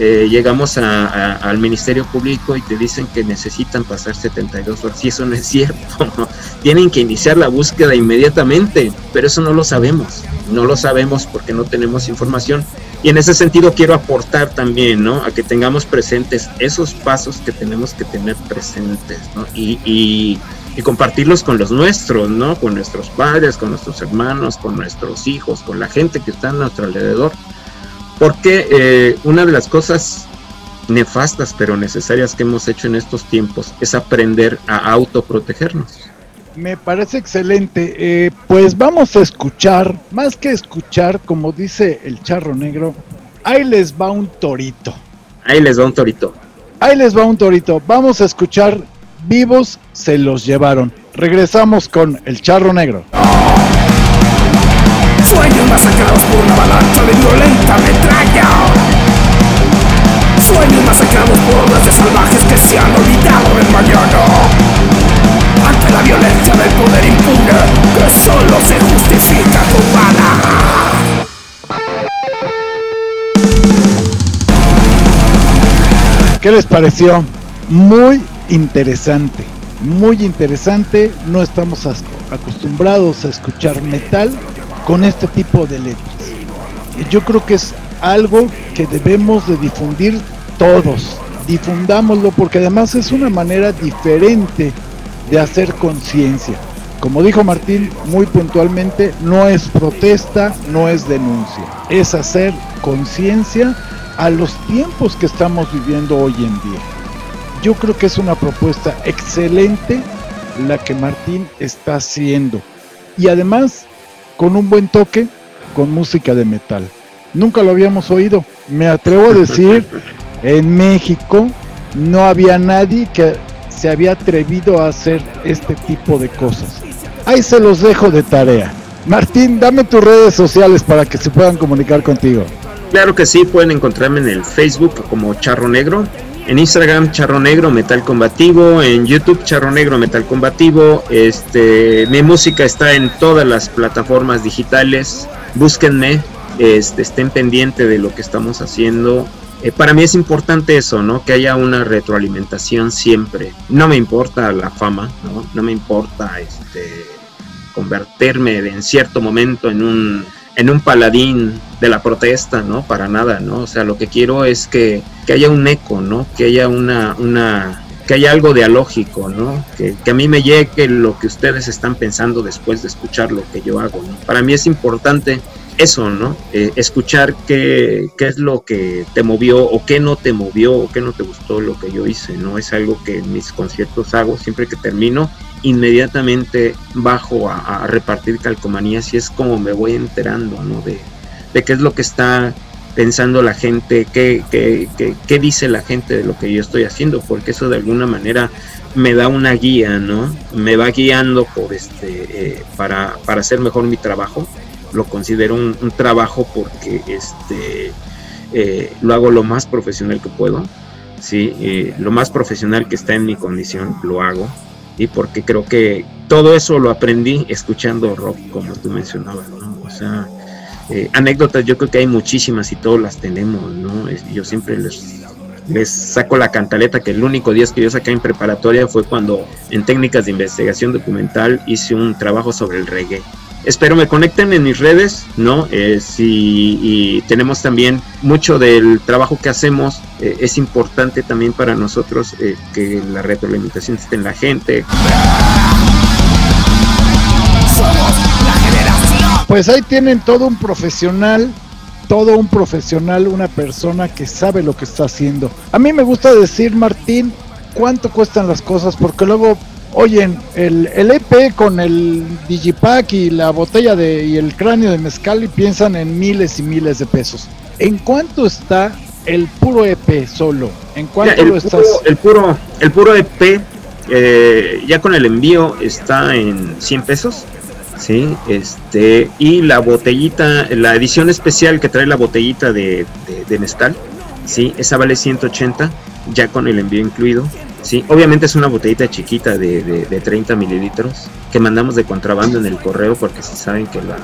eh, 0.01 0.29
llegamos 0.31 0.79
al 0.79 1.59
Ministerio 1.59 2.05
Público 2.05 2.57
y 2.57 2.63
te 2.63 2.77
dicen 2.77 3.09
que 3.09 3.25
necesitan 3.25 3.83
pasar 3.83 4.15
72 4.15 4.85
horas. 4.85 5.05
Y 5.05 5.09
eso 5.09 5.27
no 5.27 5.35
es 5.35 5.45
cierto. 5.45 6.29
Tienen 6.63 6.89
que 6.89 7.01
iniciar 7.01 7.37
la 7.37 7.49
búsqueda 7.49 7.97
inmediatamente, 7.97 8.93
pero 9.13 9.27
eso 9.27 9.41
no 9.41 9.53
lo 9.53 9.65
sabemos. 9.65 10.23
No 10.53 10.65
lo 10.65 10.77
sabemos 10.77 11.27
porque 11.27 11.53
no 11.53 11.65
tenemos 11.65 12.09
información. 12.09 12.65
Y 13.03 13.09
en 13.09 13.19
ese 13.19 13.35
sentido 13.35 13.75
quiero 13.75 13.93
aportar 13.93 14.51
también, 14.51 15.03
¿no? 15.03 15.25
A 15.25 15.33
que 15.33 15.43
tengamos 15.43 15.85
presentes 15.85 16.49
esos 16.61 16.95
pasos 16.95 17.39
que 17.39 17.51
tenemos 17.51 17.93
que 17.93 18.05
tener 18.05 18.37
presentes, 18.49 19.19
¿no? 19.35 19.47
Y, 19.53 19.81
y, 19.85 20.39
y 20.79 20.83
compartirlos 20.83 21.43
con 21.43 21.59
los 21.59 21.71
nuestros, 21.71 22.31
¿no? 22.31 22.57
Con 22.57 22.75
nuestros 22.75 23.11
padres, 23.11 23.59
con 23.59 23.69
nuestros 23.69 24.01
hermanos, 24.01 24.57
con 24.57 24.77
nuestros 24.77 25.27
hijos, 25.27 25.61
con 25.61 25.79
la 25.79 25.89
gente 25.89 26.21
que 26.21 26.31
está 26.31 26.49
a 26.49 26.53
nuestro 26.53 26.87
alrededor 26.87 27.33
porque 28.19 28.67
eh, 28.71 29.19
una 29.25 29.47
de 29.47 29.53
las 29.53 29.69
cosas 29.69 30.27
nefastas 30.89 31.55
pero 31.57 31.77
necesarias 31.77 32.35
que 32.35 32.43
hemos 32.43 32.67
hecho 32.69 32.87
en 32.87 32.97
estos 32.97 33.25
tiempos 33.25 33.75
es 33.81 33.95
aprender 33.95 34.59
a 34.67 34.91
autoprotegernos. 34.91 36.01
Me 36.57 36.77
parece 36.77 37.19
excelente. 37.19 37.95
Eh, 37.99 38.31
pues 38.49 38.77
vamos 38.77 39.15
a 39.15 39.21
escuchar, 39.21 39.95
más 40.11 40.37
que 40.37 40.51
escuchar, 40.51 41.21
como 41.21 41.53
dice 41.53 42.01
el 42.05 42.21
charro 42.23 42.55
negro, 42.55 42.95
ahí 43.45 43.63
les 43.65 43.95
va 43.95 44.11
un 44.11 44.27
torito. 44.27 44.93
Ahí 45.45 45.61
les 45.61 45.79
va 45.79 45.85
un 45.85 45.93
torito. 45.93 46.35
Ahí 46.81 46.97
les 46.97 47.17
va 47.17 47.25
un 47.25 47.37
torito. 47.37 47.81
Vamos 47.87 48.21
a 48.21 48.25
escuchar 48.25 48.81
Vivos 49.29 49.79
se 49.93 50.17
los 50.17 50.47
llevaron. 50.47 50.91
Regresamos 51.13 51.87
con 51.91 52.19
el 52.25 52.41
charro 52.41 52.73
negro. 52.73 53.05
Sueños 55.23 55.69
masacrados 55.69 56.23
por 56.23 56.45
una 56.47 56.55
avalancha 56.55 57.03
de 57.03 57.13
violenta 57.13 57.77
metralla 57.77 58.49
Sueños 60.41 60.83
masacrados 60.87 61.39
por 61.41 61.57
hordas 61.57 61.85
de 61.85 61.93
salvajes 61.93 62.45
que 62.47 62.57
se 62.57 62.79
han 62.79 62.91
olvidado 62.95 63.55
del 63.57 63.69
mañana 63.71 64.25
Ante 65.69 65.93
la 65.93 66.01
violencia 66.01 66.55
del 66.55 66.71
poder 66.71 67.05
impune 67.05 67.53
que 67.93 68.09
solo 68.09 68.59
se 68.63 68.81
justifica 68.81 69.61
con 69.71 69.93
bala 69.93 70.41
¿Qué 76.41 76.51
les 76.51 76.65
pareció? 76.65 77.23
Muy 77.69 78.23
interesante, 78.49 79.45
muy 79.81 80.25
interesante. 80.25 81.13
No 81.27 81.43
estamos 81.43 81.87
acostumbrados 82.31 83.25
a 83.25 83.29
escuchar 83.29 83.81
metal 83.83 84.31
con 84.87 85.05
este 85.05 85.27
tipo 85.29 85.67
de 85.67 85.79
letras. 85.79 86.15
Yo 87.11 87.25
creo 87.25 87.45
que 87.45 87.55
es 87.55 87.75
algo 88.01 88.49
que 88.75 88.87
debemos 88.87 89.47
de 89.47 89.57
difundir 89.57 90.21
todos. 90.59 91.17
Difundámoslo 91.47 92.31
porque 92.33 92.59
además 92.59 92.95
es 92.95 93.13
una 93.13 93.31
manera 93.31 93.73
diferente 93.73 94.73
de 95.31 95.39
hacer 95.39 95.75
conciencia. 95.75 96.59
Como 97.01 97.23
dijo 97.23 97.45
Martín 97.45 97.91
muy 98.07 98.27
puntualmente, 98.27 99.15
no 99.23 99.47
es 99.47 99.69
protesta, 99.69 100.53
no 100.71 100.89
es 100.89 101.09
denuncia, 101.09 101.65
es 101.89 102.13
hacer 102.13 102.53
conciencia 102.81 103.77
a 104.17 104.31
los 104.31 104.53
tiempos 104.67 105.15
que 105.15 105.27
estamos 105.27 105.73
viviendo 105.73 106.19
hoy 106.19 106.35
en 106.35 106.71
día. 106.71 106.98
Yo 107.63 107.75
creo 107.75 107.97
que 107.97 108.07
es 108.07 108.19
una 108.19 108.35
propuesta 108.35 108.97
excelente 109.05 110.01
la 110.67 110.79
que 110.79 110.95
Martín 110.95 111.47
está 111.59 111.97
haciendo. 111.97 112.61
Y 113.17 113.29
además 113.29 113.87
con 114.37 114.55
un 114.57 114.71
buen 114.71 114.89
toque, 114.89 115.27
con 115.75 115.91
música 115.91 116.35
de 116.35 116.45
metal. 116.45 116.89
Nunca 117.35 117.63
lo 117.63 117.73
habíamos 117.73 118.11
oído. 118.11 118.45
Me 118.69 118.87
atrevo 118.87 119.31
a 119.31 119.35
decir, 119.35 119.85
en 120.43 120.77
México 120.77 121.49
no 121.95 122.25
había 122.25 122.59
nadie 122.59 123.09
que 123.13 123.35
se 123.69 123.89
había 123.89 124.13
atrevido 124.13 124.81
a 124.81 124.89
hacer 124.89 125.23
este 125.45 125.75
tipo 125.75 126.19
de 126.19 126.29
cosas. 126.29 126.81
Ahí 127.27 127.43
se 127.43 127.61
los 127.61 127.81
dejo 127.81 128.11
de 128.11 128.23
tarea. 128.23 128.73
Martín, 129.07 129.59
dame 129.59 129.85
tus 129.85 130.03
redes 130.03 130.35
sociales 130.35 130.83
para 130.83 131.05
que 131.05 131.19
se 131.19 131.31
puedan 131.31 131.57
comunicar 131.57 132.03
contigo. 132.03 132.45
Claro 132.91 133.15
que 133.15 133.27
sí, 133.27 133.45
pueden 133.45 133.71
encontrarme 133.71 134.21
en 134.21 134.29
el 134.29 134.45
Facebook 134.45 135.05
como 135.09 135.35
Charro 135.35 135.69
Negro 135.69 136.05
en 136.49 136.59
Instagram 136.59 137.13
Charro 137.13 137.39
Negro 137.39 137.71
Metal 137.71 138.03
Combativo, 138.03 138.83
en 138.83 139.07
YouTube 139.07 139.45
Charro 139.45 139.71
Negro 139.71 139.99
Metal 139.99 140.25
Combativo. 140.25 141.05
Este, 141.11 142.07
mi 142.11 142.23
música 142.23 142.65
está 142.65 142.95
en 142.95 143.11
todas 143.21 143.47
las 143.47 143.69
plataformas 143.69 144.43
digitales. 144.43 145.29
Búsquenme, 145.55 146.23
este, 146.59 147.03
estén 147.03 147.29
pendientes 147.29 147.87
de 147.87 147.99
lo 147.99 148.15
que 148.15 148.23
estamos 148.23 148.63
haciendo. 148.63 149.29
Eh, 149.63 149.73
para 149.73 149.93
mí 149.93 150.03
es 150.03 150.15
importante 150.15 150.79
eso, 150.79 151.03
¿no? 151.03 151.23
Que 151.23 151.35
haya 151.35 151.55
una 151.55 151.85
retroalimentación 151.85 152.93
siempre. 152.93 153.53
No 153.69 153.87
me 153.87 153.97
importa 153.97 154.51
la 154.51 154.71
fama, 154.71 155.11
¿no? 155.25 155.45
No 155.53 155.63
me 155.63 155.73
importa 155.73 156.41
este 156.41 157.05
convertirme 157.75 158.57
en 158.57 158.83
cierto 158.83 159.21
momento 159.21 159.71
en 159.71 159.83
un 159.83 160.25
en 160.59 160.71
un 160.71 160.81
paladín 160.81 161.61
de 161.81 161.89
la 161.89 162.03
protesta, 162.03 162.63
¿no? 162.63 162.83
Para 162.83 163.07
nada, 163.07 163.39
¿no? 163.39 163.61
O 163.61 163.67
sea, 163.69 163.85
lo 163.85 163.97
que 163.97 164.09
quiero 164.09 164.45
es 164.45 164.67
que, 164.67 165.03
que 165.25 165.33
haya 165.33 165.49
un 165.49 165.67
eco, 165.69 166.01
¿no? 166.01 166.27
Que 166.37 166.47
haya 166.47 166.67
una, 166.67 167.15
una, 167.17 167.87
que 168.09 168.15
haya 168.15 168.33
algo 168.33 168.53
dialógico, 168.53 169.29
¿no? 169.29 169.65
Que, 169.77 169.95
que, 170.05 170.11
a 170.11 170.15
mí 170.15 170.27
me 170.27 170.43
llegue 170.43 170.89
lo 170.89 171.17
que 171.17 171.29
ustedes 171.29 171.69
están 171.69 171.95
pensando 171.95 172.43
después 172.43 172.83
de 172.83 172.89
escuchar 172.89 173.31
lo 173.31 173.45
que 173.53 173.63
yo 173.63 173.79
hago, 173.79 174.03
¿no? 174.03 174.17
Para 174.27 174.43
mí 174.43 174.53
es 174.53 174.67
importante 174.67 175.41
eso, 175.79 176.11
¿no? 176.11 176.37
Eh, 176.53 176.73
escuchar 176.75 177.37
qué, 177.47 178.11
qué, 178.19 178.27
es 178.27 178.39
lo 178.39 178.65
que 178.65 179.07
te 179.15 179.23
movió 179.23 179.65
o 179.65 179.87
qué 179.87 180.01
no 180.01 180.17
te 180.17 180.33
movió 180.33 180.75
o 180.75 180.91
qué 180.91 181.01
no 181.01 181.13
te 181.13 181.23
gustó 181.23 181.61
lo 181.61 181.79
que 181.79 181.93
yo 181.93 182.05
hice, 182.09 182.37
¿no? 182.37 182.59
Es 182.59 182.73
algo 182.73 183.01
que 183.05 183.19
en 183.19 183.33
mis 183.33 183.53
conciertos 183.53 184.13
hago 184.13 184.37
siempre 184.37 184.67
que 184.67 184.75
termino, 184.75 185.31
inmediatamente 185.63 186.75
bajo 186.95 187.51
a, 187.51 187.87
repartir 187.87 188.39
calcomanías 188.39 189.13
y 189.15 189.17
es 189.17 189.31
como 189.31 189.59
me 189.59 189.73
voy 189.73 189.95
enterando, 189.95 190.63
¿no? 190.63 190.81
De, 190.83 190.99
de 191.55 191.65
qué 191.65 191.73
es 191.73 191.81
lo 191.81 191.95
que 191.95 192.03
está 192.03 192.55
pensando 192.95 193.43
la 193.43 193.55
gente, 193.55 194.07
qué, 194.13 194.43
qué, 194.51 194.89
qué, 194.97 195.15
qué, 195.27 195.39
dice 195.39 195.69
la 195.69 195.83
gente 195.83 196.17
de 196.17 196.25
lo 196.25 196.37
que 196.37 196.53
yo 196.53 196.61
estoy 196.61 196.85
haciendo, 196.85 197.21
porque 197.21 197.53
eso 197.53 197.69
de 197.69 197.77
alguna 197.77 198.07
manera 198.07 198.51
me 198.95 199.15
da 199.15 199.29
una 199.29 199.53
guía, 199.53 199.99
¿no? 199.99 200.35
Me 200.53 200.77
va 200.77 200.91
guiando 200.91 201.45
por 201.45 201.73
este, 201.73 202.27
eh, 202.31 202.63
para, 202.77 203.17
para 203.25 203.41
hacer 203.43 203.61
mejor 203.61 203.85
mi 203.85 203.97
trabajo 203.97 204.49
lo 204.93 205.05
considero 205.05 205.55
un, 205.55 205.77
un 205.81 205.91
trabajo 205.91 206.47
porque 206.55 207.03
este, 207.07 207.93
eh, 208.53 208.93
lo 209.03 209.15
hago 209.15 209.31
lo 209.31 209.43
más 209.43 209.67
profesional 209.67 210.21
que 210.21 210.29
puedo, 210.29 210.65
¿sí? 211.21 211.55
Eh, 211.61 211.95
lo 211.99 212.11
más 212.11 212.31
profesional 212.31 212.89
que 212.89 212.95
está 212.95 213.15
en 213.15 213.27
mi 213.27 213.37
condición 213.37 213.97
lo 214.03 214.23
hago 214.23 214.49
y 214.99 215.07
porque 215.07 215.43
creo 215.43 215.65
que 215.65 216.05
todo 216.29 216.55
eso 216.55 216.79
lo 216.79 216.91
aprendí 216.91 217.47
escuchando 217.49 218.15
rock, 218.15 218.37
como 218.51 218.75
tú 218.75 218.91
mencionabas. 218.91 219.47
O 219.85 219.91
sea, 219.91 220.29
eh, 220.91 221.09
anécdotas 221.13 221.65
yo 221.65 221.79
creo 221.79 221.91
que 221.91 221.99
hay 221.99 222.07
muchísimas 222.07 222.73
y 222.73 222.77
todas 222.77 223.01
las 223.01 223.17
tenemos, 223.17 223.73
¿no? 223.73 224.11
Yo 224.33 224.45
siempre 224.45 224.77
les, 224.77 225.23
les 225.69 225.89
saco 225.89 226.37
la 226.37 226.51
cantaleta 226.51 227.01
que 227.01 227.13
el 227.13 227.23
único 227.23 227.53
día 227.53 227.65
que 227.75 227.83
yo 227.83 227.91
saqué 227.91 228.11
en 228.11 228.21
preparatoria 228.21 228.87
fue 228.89 229.05
cuando 229.05 229.47
en 229.71 229.85
técnicas 229.85 230.25
de 230.27 230.33
investigación 230.33 230.93
documental 230.93 231.63
hice 231.67 231.95
un 231.95 232.19
trabajo 232.19 232.53
sobre 232.53 232.79
el 232.79 232.87
reggae 232.87 233.23
espero 233.65 233.97
me 233.97 234.09
conecten 234.09 234.53
en 234.53 234.63
mis 234.63 234.79
redes, 234.79 235.27
¿no? 235.37 235.69
Eh, 235.71 236.01
si, 236.01 236.79
y 236.83 237.23
tenemos 237.23 237.63
también 237.63 238.01
mucho 238.23 238.59
del 238.59 239.01
trabajo 239.01 239.39
que 239.41 239.49
hacemos, 239.49 240.01
eh, 240.21 240.37
es 240.41 240.59
importante 240.59 241.23
también 241.23 241.53
para 241.53 241.75
nosotros 241.75 242.35
eh, 242.41 242.57
que 242.73 243.03
la 243.11 243.23
retroalimentación 243.23 243.97
esté 243.97 244.17
en 244.17 244.25
la 244.25 244.33
gente. 244.33 244.85
Pues 249.47 249.69
ahí 249.69 249.83
tienen 249.83 250.21
todo 250.21 250.47
un 250.47 250.59
profesional 250.59 251.53
todo 252.09 252.39
un 252.39 252.49
profesional, 252.49 253.29
una 253.29 253.49
persona 253.49 254.09
que 254.09 254.27
sabe 254.27 254.63
lo 254.63 254.75
que 254.75 254.87
está 254.87 255.05
haciendo. 255.05 255.51
A 255.71 255.79
mí 255.79 255.93
me 255.93 256.03
gusta 256.03 256.35
decir, 256.35 256.75
Martín, 256.75 257.35
cuánto 257.75 258.11
cuestan 258.11 258.49
las 258.49 258.63
cosas, 258.63 258.97
porque 258.97 259.27
luego 259.27 259.59
Oyen, 259.95 260.39
el, 260.55 260.89
el 260.95 261.11
EP 261.11 261.55
con 261.55 261.81
el 261.81 262.23
Digipack 262.49 263.13
y 263.13 263.31
la 263.31 263.51
botella 263.51 263.97
de, 263.97 264.25
y 264.25 264.37
el 264.37 264.55
cráneo 264.55 264.91
de 264.91 264.99
mezcal 264.99 265.43
y 265.43 265.49
piensan 265.49 265.97
en 265.97 266.19
miles 266.19 266.59
y 266.59 266.63
miles 266.63 266.99
de 266.99 267.07
pesos. 267.07 267.49
¿En 267.79 267.99
cuánto 267.99 268.47
está 268.47 268.93
el 269.25 269.47
puro 269.47 269.87
EP 269.87 270.27
solo? 270.27 270.71
¿En 270.95 271.07
cuánto 271.07 271.41
el 271.41 271.49
lo 271.49 271.57
estás? 271.57 271.81
Puro, 271.81 272.03
el, 272.05 272.17
puro, 272.17 272.59
el 272.81 272.91
puro 272.91 273.15
EP, 273.15 273.61
eh, 274.11 274.83
ya 274.87 275.01
con 275.01 275.15
el 275.15 275.25
envío, 275.25 275.77
está 275.81 276.35
en 276.35 276.77
100 276.79 277.03
pesos. 277.03 277.45
Sí, 277.99 278.37
este, 278.47 279.29
y 279.41 279.63
la 279.63 279.81
botellita, 279.81 280.69
la 280.71 280.95
edición 280.95 281.31
especial 281.31 281.81
que 281.81 281.89
trae 281.89 282.07
la 282.07 282.15
botellita 282.15 282.73
de, 282.73 283.07
de, 283.27 283.45
de 283.49 283.59
mezcal, 283.59 283.97
sí, 284.47 284.73
esa 284.79 284.97
vale 284.97 285.17
180, 285.17 285.91
ya 286.33 286.47
con 286.47 286.69
el 286.69 286.79
envío 286.79 287.01
incluido. 287.01 287.49
Sí, 287.83 288.05
obviamente 288.09 288.47
es 288.47 288.55
una 288.55 288.67
botellita 288.67 289.09
chiquita 289.09 289.57
de, 289.57 289.83
de, 289.83 290.07
de, 290.07 290.21
30 290.21 290.57
mililitros 290.57 291.29
que 291.53 291.61
mandamos 291.61 291.95
de 291.95 292.05
contrabando 292.05 292.59
en 292.59 292.67
el 292.67 292.77
correo 292.77 293.15
porque 293.15 293.43
si 293.43 293.57
saben 293.57 293.87
que 293.87 294.03
la 294.03 294.17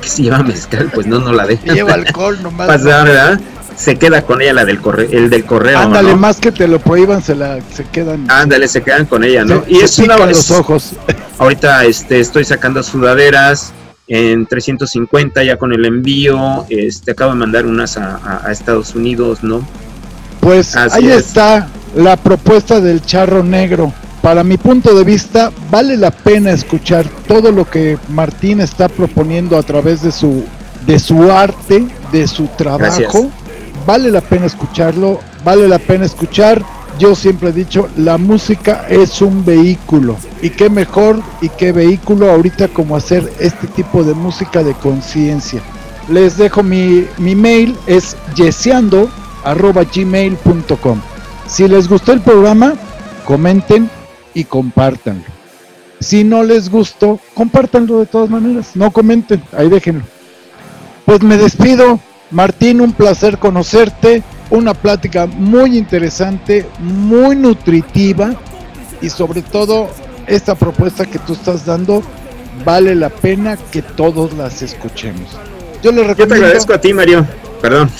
que 0.00 0.08
si 0.08 0.22
lleva 0.24 0.42
mezcal, 0.42 0.90
pues 0.94 1.06
no, 1.06 1.18
no 1.18 1.32
la 1.32 1.46
dejan. 1.46 1.74
Lleva 1.74 1.94
alcohol 1.94 2.42
nomás. 2.42 2.68
Pasar, 2.68 3.06
¿verdad? 3.06 3.40
Se 3.76 3.96
queda 3.96 4.22
con 4.22 4.42
ella 4.42 4.52
la 4.52 4.64
del 4.64 4.80
correo, 4.80 5.08
el 5.10 5.30
del 5.30 5.44
correo. 5.44 5.78
Ándale, 5.78 6.10
¿no? 6.10 6.16
más 6.16 6.38
que 6.38 6.52
te 6.52 6.68
lo 6.68 6.78
prohíban, 6.78 7.22
se 7.22 7.34
la 7.34 7.60
se 7.74 7.84
quedan. 7.84 8.30
Ándale, 8.30 8.68
se 8.68 8.82
quedan 8.82 9.06
con 9.06 9.24
ella, 9.24 9.44
¿no? 9.44 9.64
Se, 9.64 9.72
y 9.72 9.76
se 9.76 9.84
es 9.84 9.98
una 9.98 10.16
los 10.18 10.50
ojos. 10.50 10.92
Ahorita 11.38 11.84
este 11.84 12.20
estoy 12.20 12.44
sacando 12.44 12.82
sudaderas 12.82 13.72
en 14.08 14.44
350 14.46 15.42
ya 15.44 15.56
con 15.56 15.72
el 15.72 15.84
envío, 15.84 16.66
este 16.68 17.12
acabo 17.12 17.32
de 17.32 17.38
mandar 17.38 17.64
unas 17.64 17.96
a, 17.96 18.16
a, 18.16 18.46
a 18.46 18.52
Estados 18.52 18.94
Unidos, 18.94 19.42
¿no? 19.42 19.66
Pues 20.40 20.76
Así 20.76 20.98
ahí 20.98 21.12
es. 21.12 21.26
está 21.26 21.68
la 21.94 22.16
propuesta 22.16 22.80
del 22.80 23.02
charro 23.02 23.42
negro. 23.42 23.92
Para 24.22 24.44
mi 24.44 24.58
punto 24.58 24.94
de 24.94 25.04
vista, 25.04 25.50
vale 25.70 25.96
la 25.96 26.10
pena 26.10 26.50
escuchar 26.50 27.06
todo 27.26 27.50
lo 27.50 27.68
que 27.68 27.98
Martín 28.10 28.60
está 28.60 28.88
proponiendo 28.88 29.56
a 29.56 29.62
través 29.62 30.02
de 30.02 30.12
su, 30.12 30.44
de 30.86 30.98
su 30.98 31.30
arte, 31.30 31.86
de 32.12 32.28
su 32.28 32.46
trabajo. 32.48 32.78
Gracias. 32.78 33.26
Vale 33.86 34.10
la 34.10 34.20
pena 34.20 34.46
escucharlo, 34.46 35.20
vale 35.42 35.66
la 35.66 35.78
pena 35.78 36.04
escuchar. 36.04 36.62
Yo 36.98 37.14
siempre 37.14 37.48
he 37.48 37.52
dicho, 37.52 37.88
la 37.96 38.18
música 38.18 38.84
es 38.90 39.22
un 39.22 39.42
vehículo. 39.42 40.16
Y 40.42 40.50
qué 40.50 40.68
mejor 40.68 41.22
y 41.40 41.48
qué 41.48 41.72
vehículo 41.72 42.30
ahorita 42.30 42.68
como 42.68 42.96
hacer 42.96 43.32
este 43.38 43.68
tipo 43.68 44.04
de 44.04 44.12
música 44.12 44.62
de 44.62 44.74
conciencia. 44.74 45.62
Les 46.10 46.36
dejo 46.36 46.62
mi, 46.62 47.06
mi 47.16 47.34
mail, 47.34 47.74
es 47.86 48.16
yeseando 48.34 49.08
arroba 49.44 49.84
gmail.com. 49.84 51.00
Si 51.46 51.66
les 51.68 51.88
gustó 51.88 52.12
el 52.12 52.20
programa, 52.20 52.74
comenten 53.24 53.90
y 54.34 54.44
compártanlo. 54.44 55.24
Si 56.00 56.24
no 56.24 56.42
les 56.42 56.70
gustó, 56.70 57.18
compártanlo 57.34 58.00
de 58.00 58.06
todas 58.06 58.30
maneras. 58.30 58.74
No 58.74 58.90
comenten, 58.90 59.42
ahí 59.56 59.68
déjenlo. 59.68 60.02
Pues 61.04 61.22
me 61.22 61.36
despido. 61.36 62.00
Martín, 62.30 62.80
un 62.80 62.92
placer 62.92 63.38
conocerte. 63.38 64.22
Una 64.50 64.74
plática 64.74 65.26
muy 65.26 65.76
interesante, 65.76 66.66
muy 66.80 67.36
nutritiva 67.36 68.32
y 69.00 69.08
sobre 69.08 69.42
todo 69.42 69.88
esta 70.26 70.54
propuesta 70.54 71.06
que 71.06 71.20
tú 71.20 71.34
estás 71.34 71.64
dando 71.64 72.02
vale 72.64 72.94
la 72.94 73.10
pena 73.10 73.56
que 73.56 73.82
todos 73.82 74.32
las 74.34 74.62
escuchemos. 74.62 75.38
Yo, 75.82 75.92
les 75.92 76.06
recomiendo... 76.06 76.16
Yo 76.16 76.26
te 76.26 76.34
agradezco 76.34 76.74
a 76.74 76.80
ti, 76.80 76.92
Mario. 76.92 77.26
Perdón. 77.60 77.90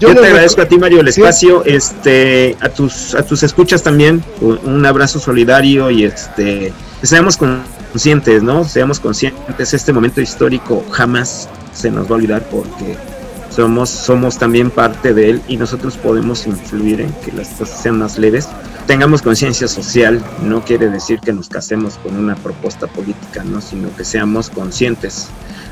Yo, 0.00 0.08
Yo 0.08 0.20
te 0.20 0.26
agradezco 0.26 0.62
a 0.62 0.66
ti, 0.66 0.78
Mario, 0.78 1.00
el 1.00 1.08
espacio, 1.08 1.64
este, 1.64 2.56
a 2.60 2.68
tus, 2.68 3.14
a 3.14 3.22
tus 3.24 3.42
escuchas 3.42 3.82
también, 3.82 4.22
un 4.40 4.86
abrazo 4.86 5.18
solidario 5.18 5.90
y 5.90 6.04
este, 6.04 6.72
seamos 7.02 7.36
conscientes, 7.36 8.42
¿no? 8.42 8.64
Seamos 8.64 9.00
conscientes, 9.00 9.74
este 9.74 9.92
momento 9.92 10.20
histórico 10.20 10.84
jamás 10.90 11.48
se 11.72 11.90
nos 11.90 12.06
va 12.06 12.10
a 12.10 12.14
olvidar 12.14 12.42
porque 12.48 12.96
somos, 13.50 13.90
somos 13.90 14.38
también 14.38 14.70
parte 14.70 15.14
de 15.14 15.30
él 15.30 15.42
y 15.48 15.56
nosotros 15.56 15.96
podemos 15.96 16.46
influir 16.46 17.00
en 17.00 17.12
que 17.24 17.32
las 17.32 17.48
cosas 17.48 17.82
sean 17.82 17.98
más 17.98 18.18
leves. 18.18 18.48
Tengamos 18.88 19.22
conciencia 19.22 19.68
social, 19.68 20.20
no 20.42 20.64
quiere 20.64 20.90
decir 20.90 21.20
que 21.20 21.32
nos 21.32 21.48
casemos 21.48 21.98
con 21.98 22.16
una 22.16 22.34
propuesta 22.34 22.88
política, 22.88 23.44
¿no? 23.44 23.60
Sino 23.60 23.94
que 23.94 24.04
seamos 24.04 24.50
conscientes 24.50 25.28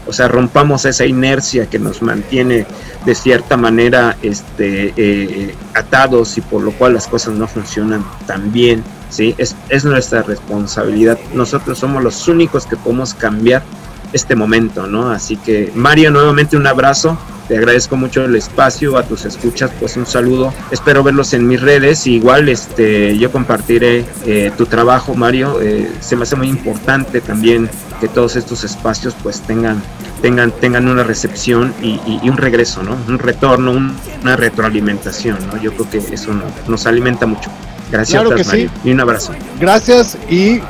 o 0.07 0.13
sea, 0.13 0.29
rompamos 0.29 0.85
esa 0.85 1.05
inercia 1.05 1.67
que 1.67 1.79
nos 1.79 2.01
mantiene 2.01 2.67
de 3.05 3.15
cierta 3.15 3.57
manera 3.57 4.17
este, 4.23 4.95
eh, 4.97 5.55
atados 5.75 6.39
y 6.39 6.41
por 6.43 6.63
lo 6.63 6.73
cual 6.73 6.95
las 6.95 7.09
cosas 7.09 7.35
no 7.35 7.49
funcionan 7.49 8.05
tan 8.27 8.53
bien, 8.53 8.85
¿sí? 9.11 9.35
Es, 9.37 9.57
es 9.69 9.85
nuestra 9.85 10.23
responsabilidad. 10.23 11.19
Nosotros 11.35 11.79
somos 11.79 12.05
los 12.05 12.29
únicos 12.29 12.67
que 12.67 12.77
podemos 12.77 13.15
cambiar 13.15 13.65
este 14.17 14.35
momento, 14.35 14.87
¿no? 14.87 15.11
Así 15.11 15.37
que, 15.37 15.71
Mario, 15.75 16.11
nuevamente 16.11 16.57
un 16.57 16.67
abrazo. 16.67 17.17
Te 17.47 17.57
agradezco 17.57 17.97
mucho 17.97 18.25
el 18.25 18.35
espacio, 18.35 18.99
a 18.99 19.05
tus 19.05 19.25
escuchas, 19.25 19.71
pues 19.79 19.97
un 19.97 20.05
saludo. 20.05 20.53
Espero 20.73 21.05
verlos 21.05 21.33
en 21.33 21.47
mis 21.47 21.61
redes. 21.61 22.05
Igual, 22.09 22.49
este, 22.49 23.17
yo 23.17 23.31
compartiré 23.31 24.05
eh, 24.27 24.51
tu 24.59 24.67
trabajo, 24.67 25.15
Mario. 25.15 25.61
Eh, 25.63 25.89
se 26.01 26.17
me 26.17 26.25
hace 26.25 26.35
muy 26.35 26.49
importante 26.49 27.21
también 27.21 27.71
que 28.01 28.09
todos 28.09 28.35
estos 28.35 28.65
espacios, 28.65 29.15
pues 29.23 29.43
tengan, 29.43 29.81
tengan, 30.23 30.51
tengan 30.51 30.89
una 30.89 31.05
recepción 31.05 31.73
y, 31.81 32.01
y, 32.05 32.21
y 32.25 32.29
un 32.29 32.37
regreso, 32.37 32.83
¿no? 32.83 32.97
Un 33.07 33.21
retorno, 33.21 33.71
un, 33.71 33.97
una 34.23 34.35
retroalimentación, 34.35 35.39
¿no? 35.47 35.63
Yo 35.63 35.73
creo 35.73 35.89
que 35.89 35.99
eso 35.99 36.35
nos, 36.35 36.51
nos 36.67 36.85
alimenta 36.87 37.27
mucho. 37.27 37.49
Gracias, 37.93 38.21
claro 38.21 38.37
que 38.37 38.43
Mario. 38.43 38.71
Sí. 38.83 38.89
Y 38.89 38.93
un 38.93 39.01
abrazo. 39.01 39.33
Gracias 39.61 40.19
y 40.29 40.61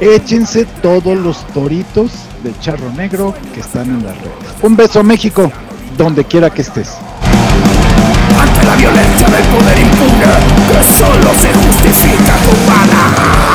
échense 0.00 0.64
todos 0.82 1.16
los 1.16 1.46
toritos 1.48 2.12
del 2.42 2.58
charro 2.60 2.90
negro 2.92 3.34
que 3.54 3.60
están 3.60 3.88
en 3.90 4.04
las 4.04 4.16
redes. 4.16 4.32
Un 4.62 4.76
beso 4.76 5.02
México, 5.02 5.52
donde 5.96 6.24
quiera 6.24 6.50
que 6.50 6.62
estés. 6.62 6.90
Ante 8.40 8.66
la 8.66 8.76
violencia 8.76 9.28
del 9.28 9.44
poder 9.44 9.78
impune, 9.78 10.26
que 10.68 10.82
solo 10.84 11.34
se 11.34 11.52
justifica 11.54 12.34
tu. 12.44 13.49